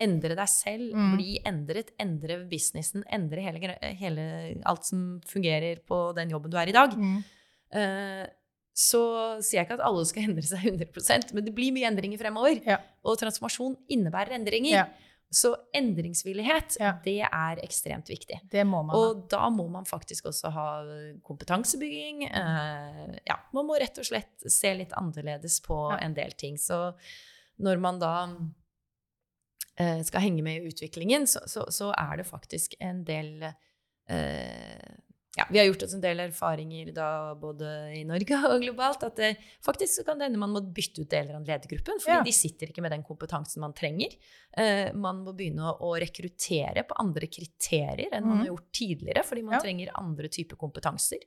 endre 0.00 0.34
deg 0.36 0.48
selv, 0.48 0.92
Mm. 0.94 1.16
bli 1.16 1.38
endret, 1.44 1.90
endre 1.98 2.48
businessen, 2.48 3.04
endre 3.10 3.42
hele, 3.42 3.78
hele, 3.96 4.62
alt 4.64 4.84
som 4.84 5.20
fungerer 5.26 5.80
på 5.84 6.14
den 6.14 6.30
jobben 6.30 6.50
du 6.50 6.56
er 6.56 6.68
i 6.68 6.72
dag, 6.72 6.90
Mm. 6.92 7.24
Eh, 8.72 8.78
så 8.82 9.02
sier 9.44 9.60
jeg 9.60 9.66
ikke 9.68 9.78
at 9.80 9.86
alle 9.86 10.04
skal 10.08 10.24
endre 10.30 10.44
seg 10.48 10.64
100% 10.72 11.32
men 11.36 11.44
det 11.44 11.54
blir 11.54 11.72
mye 11.76 11.88
endringer 11.90 12.20
fremover. 12.20 12.60
Ja. 12.66 12.78
Og 13.04 13.18
transformasjon 13.20 13.76
innebærer 13.92 14.38
endringer. 14.38 14.72
Ja. 14.82 14.86
Så 15.32 15.54
endringsvillighet, 15.72 16.74
Ja. 16.80 16.90
det 17.04 17.22
er 17.24 17.60
ekstremt 17.64 18.10
viktig. 18.12 18.36
Det 18.52 18.66
må 18.68 18.82
man. 18.84 18.96
Og 18.96 19.22
da 19.32 19.46
må 19.48 19.64
man 19.72 19.86
faktisk 19.88 20.26
også 20.28 20.50
ha 20.52 20.66
kompetansebygging. 21.24 22.26
Eh, 22.28 23.14
ja, 23.24 23.38
man 23.56 23.64
må 23.64 23.78
rett 23.80 23.96
og 23.96 24.04
slett 24.04 24.44
se 24.44 24.74
litt 24.76 24.92
annerledes 24.92 25.60
på 25.64 25.78
en 25.96 26.12
del 26.12 26.32
ting. 26.36 26.58
Så 26.60 26.92
når 27.64 27.80
man 27.80 27.98
da 28.02 28.12
eh, 29.80 30.02
skal 30.04 30.20
henge 30.26 30.44
med 30.44 30.60
i 30.60 30.68
utviklingen, 30.68 31.24
så, 31.26 31.40
så, 31.48 31.64
så 31.72 31.92
er 31.96 32.20
det 32.20 32.28
faktisk 32.28 32.76
en 32.80 33.00
del 33.08 33.46
eh, 33.48 34.92
ja, 35.36 35.46
Vi 35.50 35.58
har 35.58 35.64
gjort 35.66 35.82
oss 35.86 35.94
en 35.94 36.00
del 36.02 36.18
erfaringer 36.20 36.92
da, 36.92 37.34
både 37.34 37.64
i 37.96 38.04
Norge 38.04 38.36
og 38.50 38.60
globalt, 38.60 39.02
at 39.06 39.16
det, 39.16 39.30
faktisk 39.64 39.94
så 40.00 40.04
kan 40.04 40.18
det 40.18 40.26
hende 40.28 40.38
man 40.42 40.50
må 40.52 40.60
bytte 40.74 41.00
ut 41.06 41.08
deler 41.10 41.38
av 41.38 41.46
ledergruppen, 41.48 42.00
fordi 42.04 42.18
Ja. 42.18 42.22
de 42.22 42.32
sitter 42.32 42.66
ikke 42.68 42.82
med 42.82 42.92
den 42.92 43.02
kompetansen 43.02 43.60
man 43.60 43.72
trenger. 43.72 44.12
Eh, 44.56 44.92
man 44.92 45.24
må 45.24 45.32
begynne 45.34 45.72
å, 45.80 45.94
rekruttere 45.98 46.84
på 46.84 46.94
andre 47.00 47.26
kriterier 47.26 48.10
enn 48.12 48.26
man 48.26 48.38
Mhm. 48.38 48.44
har 48.46 48.50
gjort 48.56 48.72
tidligere, 48.72 49.24
fordi 49.24 49.42
man 49.44 49.54
Ja. 49.54 49.60
trenger 49.60 49.88
andre 49.94 50.28
typer 50.28 50.56
kompetanser. 50.56 51.18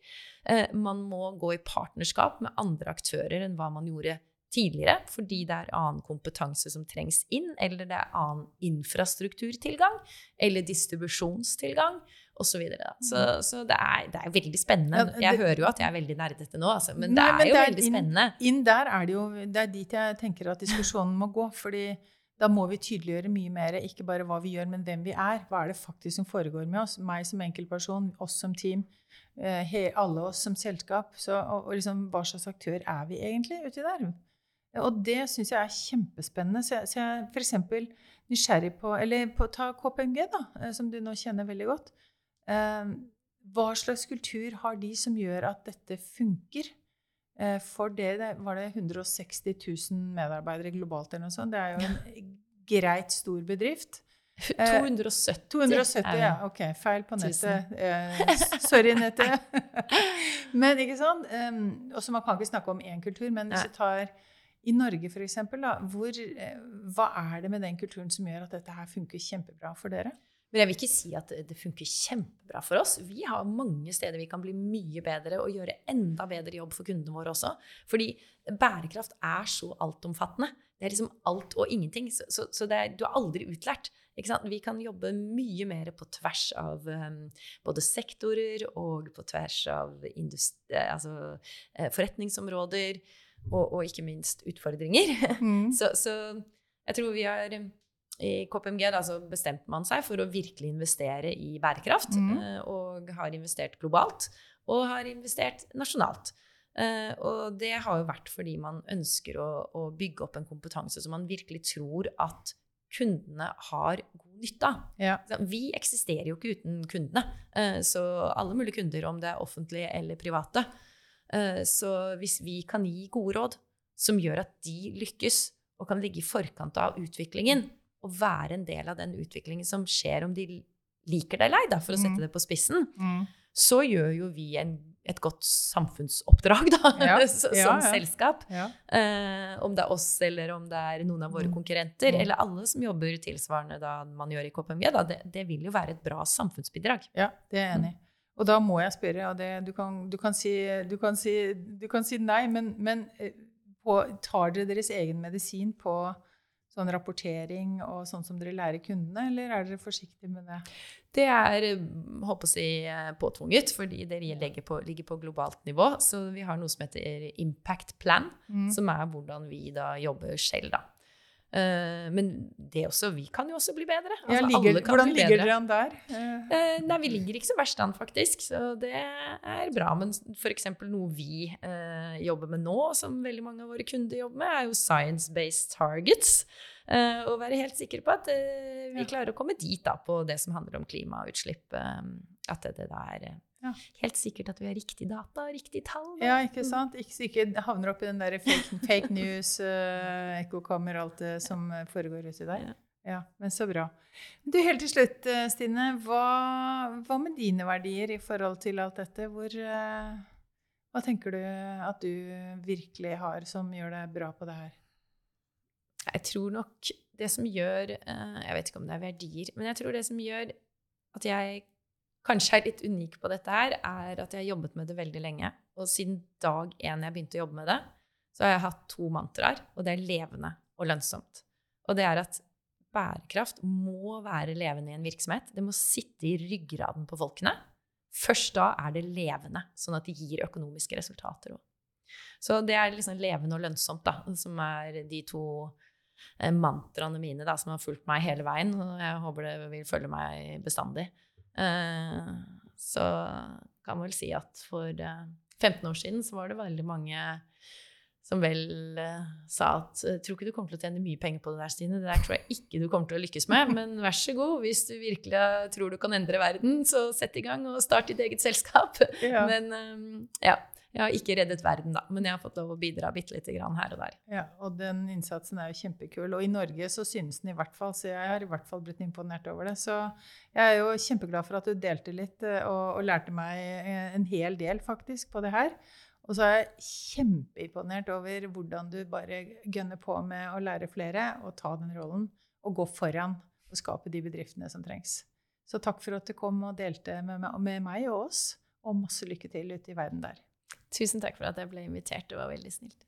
Eh, 0.45 0.67
man 0.73 0.97
må 1.09 1.39
gå 1.39 1.53
i 1.55 1.57
partnerskap 1.57 2.41
med 2.41 2.51
andre 2.57 2.93
aktører 2.93 3.41
enn 3.43 3.55
hva 3.57 3.71
man 3.71 3.85
gjorde 3.87 4.19
tidligere, 4.53 5.01
fordi 5.09 5.45
det 5.45 5.49
er 5.51 5.69
annen 5.73 6.01
kompetanse 6.01 6.69
som 6.71 6.85
trengs 6.85 7.25
inn, 7.31 7.55
eller 7.59 7.85
det 7.85 7.91
er 7.97 8.07
annen 8.13 8.47
infrastrukturtilgang, 8.61 9.99
eller 10.39 10.61
distribusjonstilgang, 10.61 12.01
osv. 12.39 12.51
Så, 12.51 12.59
videre. 12.59 12.93
så 13.01 13.21
Så 13.41 13.61
det 13.67 13.77
er, 13.79 14.07
det 14.11 14.21
er 14.25 14.29
veldig 14.35 14.59
spennende. 14.59 14.97
Ja, 14.97 15.05
det- 15.05 15.21
Jeg 15.21 15.37
hører 15.39 15.55
jo 15.63 15.65
at 15.69 15.79
jeg 15.79 15.87
er 15.87 15.95
veldig 16.01 16.17
nerdete 16.17 16.57
nå, 16.59 16.67
altså, 16.73 16.93
men 16.97 17.09
det 17.09 17.15
Nei, 17.15 17.29
er 17.29 17.37
men 17.37 17.47
jo 17.47 17.53
det 17.53 17.61
er 17.61 17.69
veldig 17.71 17.87
spennende. 17.91 18.25
Inn 18.41 18.63
der 18.63 18.85
er 18.87 19.05
det 19.05 19.13
jo 19.13 19.29
Det 19.45 19.57
er 19.57 19.67
dit 19.67 19.91
jeg 19.91 20.17
tenker 20.17 20.51
at 20.51 20.59
diskusjonen 20.59 21.15
må 21.15 21.31
gå. 21.33 21.53
fordi 21.53 21.97
da 22.37 22.47
må 22.51 22.67
vi 22.67 22.75
tydeliggjøre 22.77 23.29
mye 23.31 23.49
mer, 23.49 23.71
ikke 23.79 24.03
bare 24.03 24.25
hva 24.27 24.41
vi 24.43 24.55
gjør, 24.57 24.67
men 24.67 24.83
hvem 24.83 25.03
vi 25.05 25.11
er. 25.11 25.45
Hva 25.49 25.63
er 25.63 25.67
det 25.71 25.77
faktisk 25.77 26.15
som 26.17 26.25
foregår 26.25 26.65
med 26.67 26.81
oss? 26.81 26.97
Meg 26.99 27.25
som 27.25 27.39
enkeltperson, 27.39 28.13
oss 28.19 28.35
som 28.41 28.53
team, 28.53 28.83
eh, 29.41 29.91
alle 29.95 30.19
oss 30.27 30.43
som 30.43 30.53
selskap. 30.53 31.13
Så, 31.15 31.31
og, 31.31 31.67
og 31.67 31.73
liksom, 31.77 32.09
hva 32.11 32.25
slags 32.27 32.47
aktør 32.51 32.81
er 32.85 33.05
vi 33.07 33.21
egentlig 33.21 33.61
uti 33.65 33.81
der? 33.81 34.11
Og 34.83 34.97
det 35.05 35.29
syns 35.31 35.51
jeg 35.53 35.61
er 35.63 35.71
kjempespennende. 35.71 36.61
Så 36.61 36.75
jeg, 36.75 36.87
så 36.91 36.99
jeg 36.99 37.27
for 37.31 37.39
eksempel 37.39 37.87
nysgjerrig 38.29 38.73
på 38.81 38.91
Eller 38.99 39.27
på, 39.27 39.47
ta 39.53 39.71
KPMG, 39.71 40.27
da, 40.33 40.41
eh, 40.61 40.71
som 40.75 40.89
du 40.91 40.99
nå 40.99 41.11
kjenner 41.15 41.45
veldig 41.47 41.65
godt. 41.71 41.91
Eh, 42.47 42.95
hva 43.55 43.67
slags 43.77 44.05
kultur 44.09 44.57
har 44.63 44.79
de 44.81 44.91
som 44.97 45.15
gjør 45.17 45.49
at 45.51 45.61
dette 45.67 45.99
funker? 46.01 46.71
Eh, 47.35 47.59
For 47.59 47.91
dere 47.91 48.33
var 48.39 48.59
det 48.59 48.71
160 48.73 49.55
000 49.91 50.01
medarbeidere 50.15 50.71
globalt 50.75 51.13
eller 51.13 51.27
noe 51.27 51.35
sånt. 51.35 51.53
Det 51.53 51.59
er 51.59 51.75
jo 51.75 51.87
en 51.89 52.33
greit 52.65 53.11
stor 53.13 53.41
bedrift. 53.45 54.01
Eh, 54.35 54.67
270. 54.67 55.47
270, 55.49 56.09
er 56.11 56.19
ja. 56.19 56.31
Ok, 56.43 56.59
feil 56.75 57.05
på 57.07 57.15
nettet. 57.15 57.71
Eh, 57.77 58.33
sorry, 58.59 58.91
nettet. 58.99 59.39
men 60.61 60.79
ikke 60.83 60.97
sant? 60.99 61.27
Um, 61.31 61.91
også 61.95 62.11
man 62.11 62.23
kan 62.25 62.35
ikke 62.35 62.49
snakke 62.49 62.71
om 62.71 62.81
én 62.83 63.03
kultur, 63.03 63.29
men 63.31 63.51
hvis 63.51 63.63
du 63.69 63.75
tar 63.77 64.07
i 64.65 64.73
Norge 64.73 65.07
eh, 65.07 66.57
hva 66.95 67.09
er 67.21 67.41
det 67.41 67.51
med 67.51 67.61
den 67.61 67.77
kulturen 67.77 68.09
som 68.11 68.27
gjør 68.27 68.47
at 68.47 68.57
dette 68.57 68.71
her 68.71 68.87
funker 68.89 69.21
kjempebra 69.21 69.75
for 69.77 69.93
dere? 69.93 70.11
Men 70.55 70.61
jeg 70.61 70.69
vil 70.69 70.77
ikke 70.77 70.87
si 70.87 71.09
at 71.19 71.31
det 71.49 71.57
funker 71.59 71.89
kjempebra 71.89 72.61
for 72.63 72.79
oss. 72.79 72.93
Vi 73.03 73.25
har 73.27 73.43
mange 73.43 73.91
steder 73.91 74.15
vi 74.21 74.29
kan 74.31 74.39
bli 74.39 74.53
mye 74.55 75.01
bedre 75.03 75.41
og 75.43 75.51
gjøre 75.51 75.81
enda 75.91 76.23
bedre 76.31 76.55
jobb 76.61 76.71
for 76.71 76.87
kundene 76.87 77.11
våre 77.11 77.33
også. 77.33 77.51
Fordi 77.91 78.13
bærekraft 78.47 79.17
er 79.19 79.51
så 79.51 79.73
altomfattende. 79.83 80.53
det 80.79 80.87
er 80.87 80.93
liksom 80.95 81.11
alt 81.27 81.57
og 81.59 81.67
ingenting. 81.67 82.07
Så, 82.07 82.23
så, 82.31 82.47
så 82.55 82.69
er, 82.71 82.95
du 82.95 83.03
er 83.03 83.19
aldri 83.19 83.49
utlært. 83.51 83.91
Vi 84.15 84.61
kan 84.63 84.79
jobbe 84.79 85.11
mye 85.11 85.67
mer 85.67 85.91
på 85.91 86.07
tvers 86.21 86.47
av 86.55 86.87
um, 86.87 87.19
både 87.67 87.83
sektorer 87.83 88.63
og 88.79 89.11
på 89.11 89.27
tvers 89.27 89.59
av 89.67 89.99
altså, 90.07 91.15
eh, 91.75 91.91
forretningsområder, 91.91 93.03
og, 93.51 93.73
og, 93.73 93.81
ikke 93.83 94.07
minst 94.07 94.47
utfordringer. 94.47 95.17
Mm. 95.41 95.73
så, 95.75 95.91
så, 95.99 96.13
jeg 96.87 96.95
tror 96.95 97.11
vi 97.11 97.27
har 97.27 97.51
i 98.23 98.45
KPMG 98.47 98.87
da, 98.93 99.01
så 99.03 99.17
bestemte 99.27 99.67
man 99.71 99.83
seg 99.87 100.03
for 100.07 100.21
å 100.21 100.29
virkelig 100.31 100.69
investere 100.71 101.33
i 101.35 101.57
bærekraft, 101.61 102.15
mm. 102.15 102.35
Eh, 102.35 102.59
og 102.71 103.09
har 103.17 103.35
investert 103.35 103.75
globalt 103.81 104.29
og 104.71 104.85
har 104.89 105.07
investert 105.09 105.67
nasjonalt. 105.77 106.31
Uh, 106.75 107.11
og 107.23 107.55
det 107.59 107.71
har 107.85 108.01
jo 108.01 108.07
vært 108.07 108.27
fordi 108.27 108.57
man 108.59 108.81
ønsker 108.91 109.37
å, 109.39 109.49
å, 109.79 109.83
bygge 109.95 110.25
opp 110.25 110.35
en 110.35 110.47
kompetanse 110.47 110.99
som 110.99 111.13
man 111.15 111.27
virkelig 111.29 111.61
tror 111.69 112.09
at 112.19 112.51
kundene 112.95 113.47
har 113.69 114.01
god 114.03 114.41
nytte 114.41 114.67
av. 114.67 114.81
Ja. 114.99 115.15
Vi 115.47 115.69
eksisterer 115.75 116.27
jo 116.31 116.35
ikke 116.35 116.57
uten 116.57 116.81
kundene. 116.91 117.23
Uh, 117.55 117.79
så 117.85 118.03
alle 118.31 118.57
mulige 118.57 118.81
kunder, 118.81 119.07
om 119.07 119.21
det 119.23 119.31
er 119.31 119.43
offentlige 119.43 119.91
eller 119.95 120.19
private. 120.19 120.65
Så 121.65 121.89
hvis 122.21 122.35
vi 122.45 122.59
kan 122.69 122.83
gi 122.85 123.07
gode 123.11 123.33
råd 123.35 123.55
som 123.99 124.19
gjør 124.21 124.43
at 124.43 124.51
de 124.63 124.91
lykkes, 124.93 125.39
og 125.81 125.89
kan 125.89 125.99
ligge 125.99 126.21
i 126.21 126.23
forkant 126.23 126.77
av 126.79 126.99
utviklingen, 127.01 127.63
og 128.05 128.13
være 128.19 128.59
en 128.59 128.65
del 128.67 128.91
av 128.91 128.99
den 128.99 129.15
utviklingen 129.17 129.67
som 129.67 129.85
skjer 129.89 130.27
om 130.27 130.35
de 130.35 130.61
liker 131.09 131.41
det 131.41 131.49
eller 131.49 131.65
ei, 131.65 131.79
for 131.81 131.97
å 131.97 131.99
sette 131.99 132.17
mm. 132.17 132.23
det 132.25 132.33
på 132.33 132.41
spissen, 132.41 132.87
mm. 132.97 133.23
så 133.65 133.81
gjør 133.85 134.13
jo 134.23 134.29
vi 134.33 134.53
en 134.61 134.77
et 135.05 135.19
godt 135.21 135.43
samfunnsoppdrag 135.45 136.69
da, 136.73 136.91
ja, 137.05 137.17
som 137.29 137.53
ja, 137.53 137.75
ja. 137.77 137.91
selskap. 137.93 138.45
Eh, 138.49 139.53
om 139.65 139.75
det 139.77 139.85
er 139.85 139.93
oss 139.93 140.07
eller 140.25 140.55
om 140.55 140.65
det 140.69 140.79
er 140.95 141.03
noen 141.05 141.27
av 141.27 141.35
våre 141.35 141.49
mm. 141.49 141.53
konkurrenter, 141.53 142.15
mm. 142.15 142.23
eller 142.23 142.41
alle 142.41 142.65
som 142.69 142.83
jobber 142.83 143.19
tilsvarende 143.21 143.77
da 143.81 143.99
man 144.07 144.33
gjør 144.33 144.49
i 144.49 144.53
KPMG, 144.55 144.87
da, 144.95 145.05
det, 145.11 145.19
det, 145.29 145.45
vil 145.49 145.67
jo 145.69 145.75
være 145.75 145.93
et 145.93 146.01
bra 146.05 146.25
samfunnsbidrag. 146.29 147.05
Ja, 147.17 147.29
det 147.53 147.61
er 147.61 147.67
jeg 147.67 147.79
enig 147.79 147.93
i. 147.93 147.99
Og 148.35 148.49
da 148.49 148.57
må 148.59 148.81
jeg 148.81 148.91
spørre, 148.97 149.29
og 149.29 149.37
det, 149.39 149.49
du, 149.63 149.71
kan, 149.77 150.01
du, 150.11 150.17
kan 150.19 150.33
si, 150.35 150.51
du, 150.89 150.97
kan 150.99 151.15
si, 151.15 151.35
du, 151.53 151.85
kan 151.91 152.03
si, 152.03 152.17
nei, 152.19 152.41
men, 152.51 152.73
men 152.83 153.05
eh, 153.21 153.37
på, 153.85 154.01
tar 154.25 154.55
dere 154.57 154.67
deres 154.73 154.89
egen 154.91 155.21
medisin 155.23 155.69
på 155.77 155.93
sånn 156.75 156.91
rapportering 156.91 157.79
og 157.85 158.03
sånn 158.09 158.25
som 158.27 158.39
dere 158.39 158.55
lærer 158.55 158.81
kundene, 158.83 159.29
eller 159.31 159.53
er 159.55 159.67
dere 159.67 159.81
forsiktige 159.81 160.31
med 160.31 160.47
det? 160.49 160.59
Det 161.15 161.27
er 161.31 161.67
håper 162.27 162.47
å 162.47 162.51
si, 162.51 162.67
påtvunget, 163.21 163.71
fordi 163.75 164.03
det 164.09 164.19
på, 164.67 164.81
ligger 164.83 165.07
på 165.07 165.19
globalt 165.21 165.61
nivå. 165.67 165.93
Så 166.03 166.25
vi 166.35 166.43
har 166.43 166.59
noe 166.59 166.71
som 166.71 166.83
heter 166.83 167.29
Impact 167.41 167.95
Plan, 168.03 168.27
mm. 168.51 168.67
som 168.75 168.91
er 168.91 169.05
hvordan 169.13 169.47
vi 169.51 169.69
da 169.75 169.93
jobber 170.01 170.35
selv, 170.41 170.73
da. 170.75 170.83
Uh, 171.55 172.11
men 172.11 172.31
det 172.73 172.83
også, 172.89 173.13
vi 173.15 173.29
kan 173.31 173.47
jo 173.47 173.55
også 173.55 173.71
bli 173.77 173.85
bedre. 173.87 174.17
Altså, 174.25 174.35
ja, 174.35 174.41
ligger, 174.43 174.81
hvordan 174.83 175.11
bli 175.13 175.21
ligger 175.21 175.39
dere 175.39 175.55
an 175.55 175.69
der? 175.69 175.93
Uh, 176.11 176.83
nei, 176.83 176.97
Vi 177.05 177.11
ligger 177.13 177.39
ikke 177.39 177.47
så 177.47 177.55
verst 177.55 177.79
an, 177.83 177.93
faktisk. 177.95 178.43
Så 178.43 178.61
det 178.81 178.91
er 178.91 179.71
bra. 179.75 179.93
Men 179.95 180.11
f.eks. 180.35 180.67
noe 180.83 181.07
vi 181.15 181.47
eh, 181.47 182.17
jobber 182.25 182.51
med 182.51 182.65
nå, 182.65 182.77
som 182.97 183.17
veldig 183.23 183.45
mange 183.45 183.63
av 183.63 183.71
våre 183.71 183.85
kunder 183.87 184.19
jobber 184.19 184.41
med, 184.41 184.51
er 184.51 184.67
jo 184.67 184.77
science-based 184.79 185.77
targets. 185.77 186.37
og 186.85 187.39
være 187.41 187.61
helt 187.63 187.79
sikre 187.79 188.03
på 188.05 188.13
at 188.13 188.27
vi 188.29 189.01
ja. 189.01 189.07
klarer 189.09 189.31
å 189.31 189.37
komme 189.37 189.55
dit 189.57 189.81
da, 189.85 189.95
på 189.97 190.21
det 190.27 190.37
som 190.41 190.53
handler 190.57 190.81
om 190.81 190.85
klimautslipp. 190.85 191.73
at 191.73 192.67
det, 192.67 192.75
det 192.77 192.89
er 192.91 193.39
ja. 193.65 193.73
Helt 194.03 194.19
sikkert 194.19 194.51
at 194.53 194.61
vi 194.61 194.67
har 194.69 194.77
riktig 194.77 195.07
data 195.09 195.45
og 195.47 195.53
riktig 195.55 195.81
tall. 195.87 196.11
Da. 196.19 196.27
Ja, 196.27 196.37
ikke 196.45 196.63
sant? 196.67 196.95
Ikke 196.99 197.15
sikkert 197.15 197.57
havner 197.65 197.93
opp 197.93 198.03
i 198.03 198.09
den 198.09 198.21
der 198.21 198.37
fake, 198.43 198.79
fake 198.85 199.11
news, 199.15 199.55
uh, 199.63 200.35
ekkokammer, 200.43 201.01
alt 201.01 201.23
det 201.23 201.35
som 201.45 201.67
foregår 201.91 202.29
uti 202.29 202.47
der. 202.47 202.69
Ja. 202.69 202.75
ja. 203.09 203.19
men 203.41 203.53
så 203.53 203.67
bra. 203.69 203.87
Du, 204.45 204.59
Helt 204.63 204.79
til 204.83 204.91
slutt, 204.91 205.25
eh, 205.27 205.47
Stine. 205.51 205.89
Hva, 206.05 206.21
hva, 207.03 207.19
med 207.19 207.35
dine 207.39 207.67
verdier 207.67 208.15
i 208.15 208.21
forhold 208.21 208.61
til 208.63 208.79
alt 208.83 209.01
dette? 209.01 209.27
Hvor, 209.33 209.51
uh, 209.51 210.15
hva 210.93 211.03
tenker 211.03 211.35
du 211.35 211.41
at 211.43 212.03
du 212.03 212.13
virkelig 212.63 213.17
har 213.19 213.49
som 213.49 213.73
gjør 213.75 213.97
deg 213.97 214.13
bra 214.15 214.31
på 214.35 214.47
det 214.47 214.59
her? 214.61 214.75
Jeg 216.05 216.27
tror 216.29 216.53
nok 216.53 216.93
det 217.17 217.27
som 217.31 217.47
gjør 217.47 217.95
uh, 217.95 218.39
Jeg 218.43 218.55
vet 218.57 218.69
ikke 218.69 218.81
om 218.81 218.85
det 218.87 218.95
er 218.95 219.07
verdier, 219.07 219.55
men 219.57 219.71
jeg 219.71 219.81
tror 219.81 219.95
det 219.95 220.05
som 220.07 220.19
gjør 220.21 220.53
at 221.15 221.27
jeg 221.27 221.63
kanskje 222.25 222.57
er 222.57 222.65
litt 222.65 222.83
unik 222.85 223.19
på 223.21 223.29
dette 223.31 223.53
her, 223.53 223.77
er 223.79 224.21
at 224.23 224.33
jeg 224.33 224.41
har 224.41 224.49
jobbet 224.53 224.75
med 224.79 224.89
det 224.89 224.97
veldig 224.97 225.21
lenge. 225.23 225.51
Og 225.79 225.89
siden 225.91 226.19
dag 226.41 226.73
én 226.79 227.05
jeg 227.05 227.15
begynte 227.15 227.39
å 227.39 227.43
jobbe 227.43 227.59
med 227.59 227.69
det, 227.69 227.79
så 228.35 228.45
har 228.45 228.55
jeg 228.55 228.65
hatt 228.65 228.81
to 228.91 229.09
mantraer, 229.13 229.61
og 229.75 229.85
det 229.85 229.93
er 229.93 230.07
levende 230.09 230.51
og 230.79 230.89
lønnsomt. 230.89 231.45
Og 231.87 231.97
det 231.97 232.07
er 232.07 232.19
at 232.23 232.41
bærekraft 232.95 233.61
må 233.67 234.19
være 234.25 234.55
levende 234.57 234.93
i 234.93 234.97
en 234.97 235.05
virksomhet. 235.05 235.51
Det 235.55 235.63
må 235.63 235.73
sitte 235.75 236.27
i 236.29 236.35
ryggraden 236.39 237.05
på 237.07 237.19
folkene. 237.19 237.53
Først 238.15 238.55
da 238.55 238.71
er 238.79 238.93
det 238.95 239.03
levende, 239.05 239.65
sånn 239.75 239.97
at 239.97 240.05
det 240.07 240.15
gir 240.15 240.45
økonomiske 240.45 240.97
resultater 240.97 241.55
òg. 241.57 241.63
Så 242.39 242.61
det 242.63 242.77
er 242.77 242.93
liksom 242.93 243.19
levende 243.19 243.57
og 243.57 243.63
lønnsomt, 243.65 244.05
da, 244.05 244.21
som 244.39 244.59
er 244.63 245.01
de 245.09 245.21
to 245.27 245.43
eh, 246.39 246.53
mantraene 246.53 247.19
mine 247.19 247.47
da, 247.47 247.57
som 247.59 247.73
har 247.73 247.81
fulgt 247.81 248.05
meg 248.07 248.23
hele 248.23 248.45
veien. 248.47 248.71
Og 248.77 249.01
jeg 249.01 249.21
håper 249.25 249.47
det 249.47 249.55
vil 249.73 249.87
følge 249.89 250.11
meg 250.11 250.63
bestandig. 250.63 251.09
Eh, 251.57 252.29
så 252.75 253.05
kan 253.85 253.97
man 253.97 254.07
vel 254.07 254.15
si 254.15 254.31
at 254.35 254.65
for 254.69 254.91
15 254.91 255.69
eh, 255.69 255.89
år 255.89 255.99
siden 255.99 256.23
så 256.25 256.39
var 256.39 256.51
det 256.51 256.59
veldig 256.59 256.85
mange 256.87 257.25
som 258.25 258.39
vel 258.41 258.97
uh, 258.97 259.25
sa 259.45 259.67
at 259.83 259.99
tror 260.25 260.33
ikke 260.33 260.47
du 260.47 260.55
kommer 260.55 260.71
til 260.71 260.79
å 260.79 260.81
tjene 260.81 260.97
mye 260.97 261.19
penger 261.21 261.43
på 261.45 261.51
det 261.53 261.59
der, 261.61 261.69
Stine. 261.69 261.99
Det 262.01 262.09
der 262.09 262.23
tror 262.25 262.33
jeg 262.33 262.55
ikke 262.55 262.79
du 262.81 262.87
kommer 262.89 263.11
til 263.11 263.19
å 263.19 263.21
lykkes 263.21 263.45
med, 263.53 263.73
men 263.77 263.93
vær 264.01 264.17
så 264.17 264.33
god. 264.33 264.55
Hvis 264.63 264.81
du 264.89 264.95
virkelig 264.97 265.43
tror 265.75 265.93
du 265.93 265.99
kan 266.01 266.17
endre 266.17 266.41
verden, 266.41 266.79
så 266.89 267.11
sett 267.13 267.37
i 267.37 267.43
gang 267.45 267.67
og 267.69 267.77
start 267.85 268.09
ditt 268.09 268.23
eget 268.25 268.41
selskap. 268.41 268.97
Ja. 269.21 269.45
Men 269.45 269.69
ja, 270.41 270.55
jeg 270.95 271.03
har 271.03 271.15
ikke 271.17 271.35
reddet 271.35 271.59
verden, 271.59 271.91
da, 271.91 272.05
men 272.07 272.23
jeg 272.23 272.31
har 272.31 272.39
fått 272.39 272.55
lov 272.55 272.69
å 272.71 272.77
bidra 272.79 273.09
bitte 273.11 273.35
lite 273.35 273.51
grann 273.51 273.75
her 273.75 273.91
og 273.97 273.99
der. 273.99 274.13
Ja, 274.31 274.43
og 274.63 274.77
den 274.79 275.01
innsatsen 275.11 275.59
er 275.59 275.73
jo 275.73 275.75
kjempekul. 275.81 276.29
Og 276.37 276.45
i 276.45 276.47
Norge 276.47 276.87
så 276.93 277.03
synes 277.03 277.41
den 277.41 277.51
i 277.51 277.55
hvert 277.57 277.75
fall, 277.75 277.91
så 277.97 278.13
jeg 278.13 278.29
har 278.31 278.45
i 278.45 278.47
hvert 278.47 278.63
fall 278.69 278.79
blitt 278.85 279.01
imponert 279.03 279.49
over 279.51 279.67
det. 279.67 279.75
Så 279.81 279.97
jeg 280.55 280.63
er 280.63 280.79
jo 280.79 280.93
kjempeglad 280.95 281.47
for 281.49 281.59
at 281.59 281.67
du 281.67 281.75
delte 281.83 282.15
litt 282.15 282.47
eh, 282.47 282.63
og, 282.63 283.01
og 283.01 283.03
lærte 283.09 283.35
meg 283.35 283.59
eh, 283.59 284.15
en 284.15 284.27
hel 284.29 284.55
del 284.61 284.79
faktisk 284.87 285.35
på 285.35 285.43
det 285.43 285.51
her. 285.57 285.75
Og 286.25 286.39
så 286.39 286.47
er 286.47 286.55
jeg 286.55 286.87
kjempeimponert 286.87 288.15
over 288.15 288.47
hvordan 288.55 288.95
du 288.95 289.01
bare 289.11 289.43
gønner 289.67 289.99
på 289.99 290.15
med 290.25 290.47
å 290.55 290.63
lære 290.63 290.89
flere 290.89 291.33
og 291.43 291.57
ta 291.59 291.75
den 291.81 291.91
rollen 291.99 292.29
og 292.65 292.79
gå 292.79 292.87
foran 292.95 293.35
og 293.67 293.83
skape 293.83 294.15
de 294.15 294.23
bedriftene 294.25 294.71
som 294.71 294.83
trengs. 294.85 295.25
Så 295.67 295.83
takk 295.83 295.99
for 295.99 296.15
at 296.15 296.25
du 296.29 296.31
kom 296.37 296.63
og 296.63 296.79
delte 296.79 297.19
med, 297.25 297.43
med 297.59 297.83
meg 297.83 298.07
og 298.07 298.29
oss, 298.29 298.53
og 298.85 299.01
masse 299.03 299.25
lykke 299.27 299.49
til 299.51 299.75
ute 299.75 299.91
i 299.91 299.97
verden 299.97 300.21
der. 300.23 300.44
Tusen 300.95 301.23
takk 301.23 301.35
for 301.35 301.49
at 301.49 301.59
jeg 301.59 301.71
ble 301.73 301.83
invitert. 301.83 302.29
Det 302.31 302.39
var 302.39 302.47
veldig 302.53 302.71
snilt. 302.71 303.01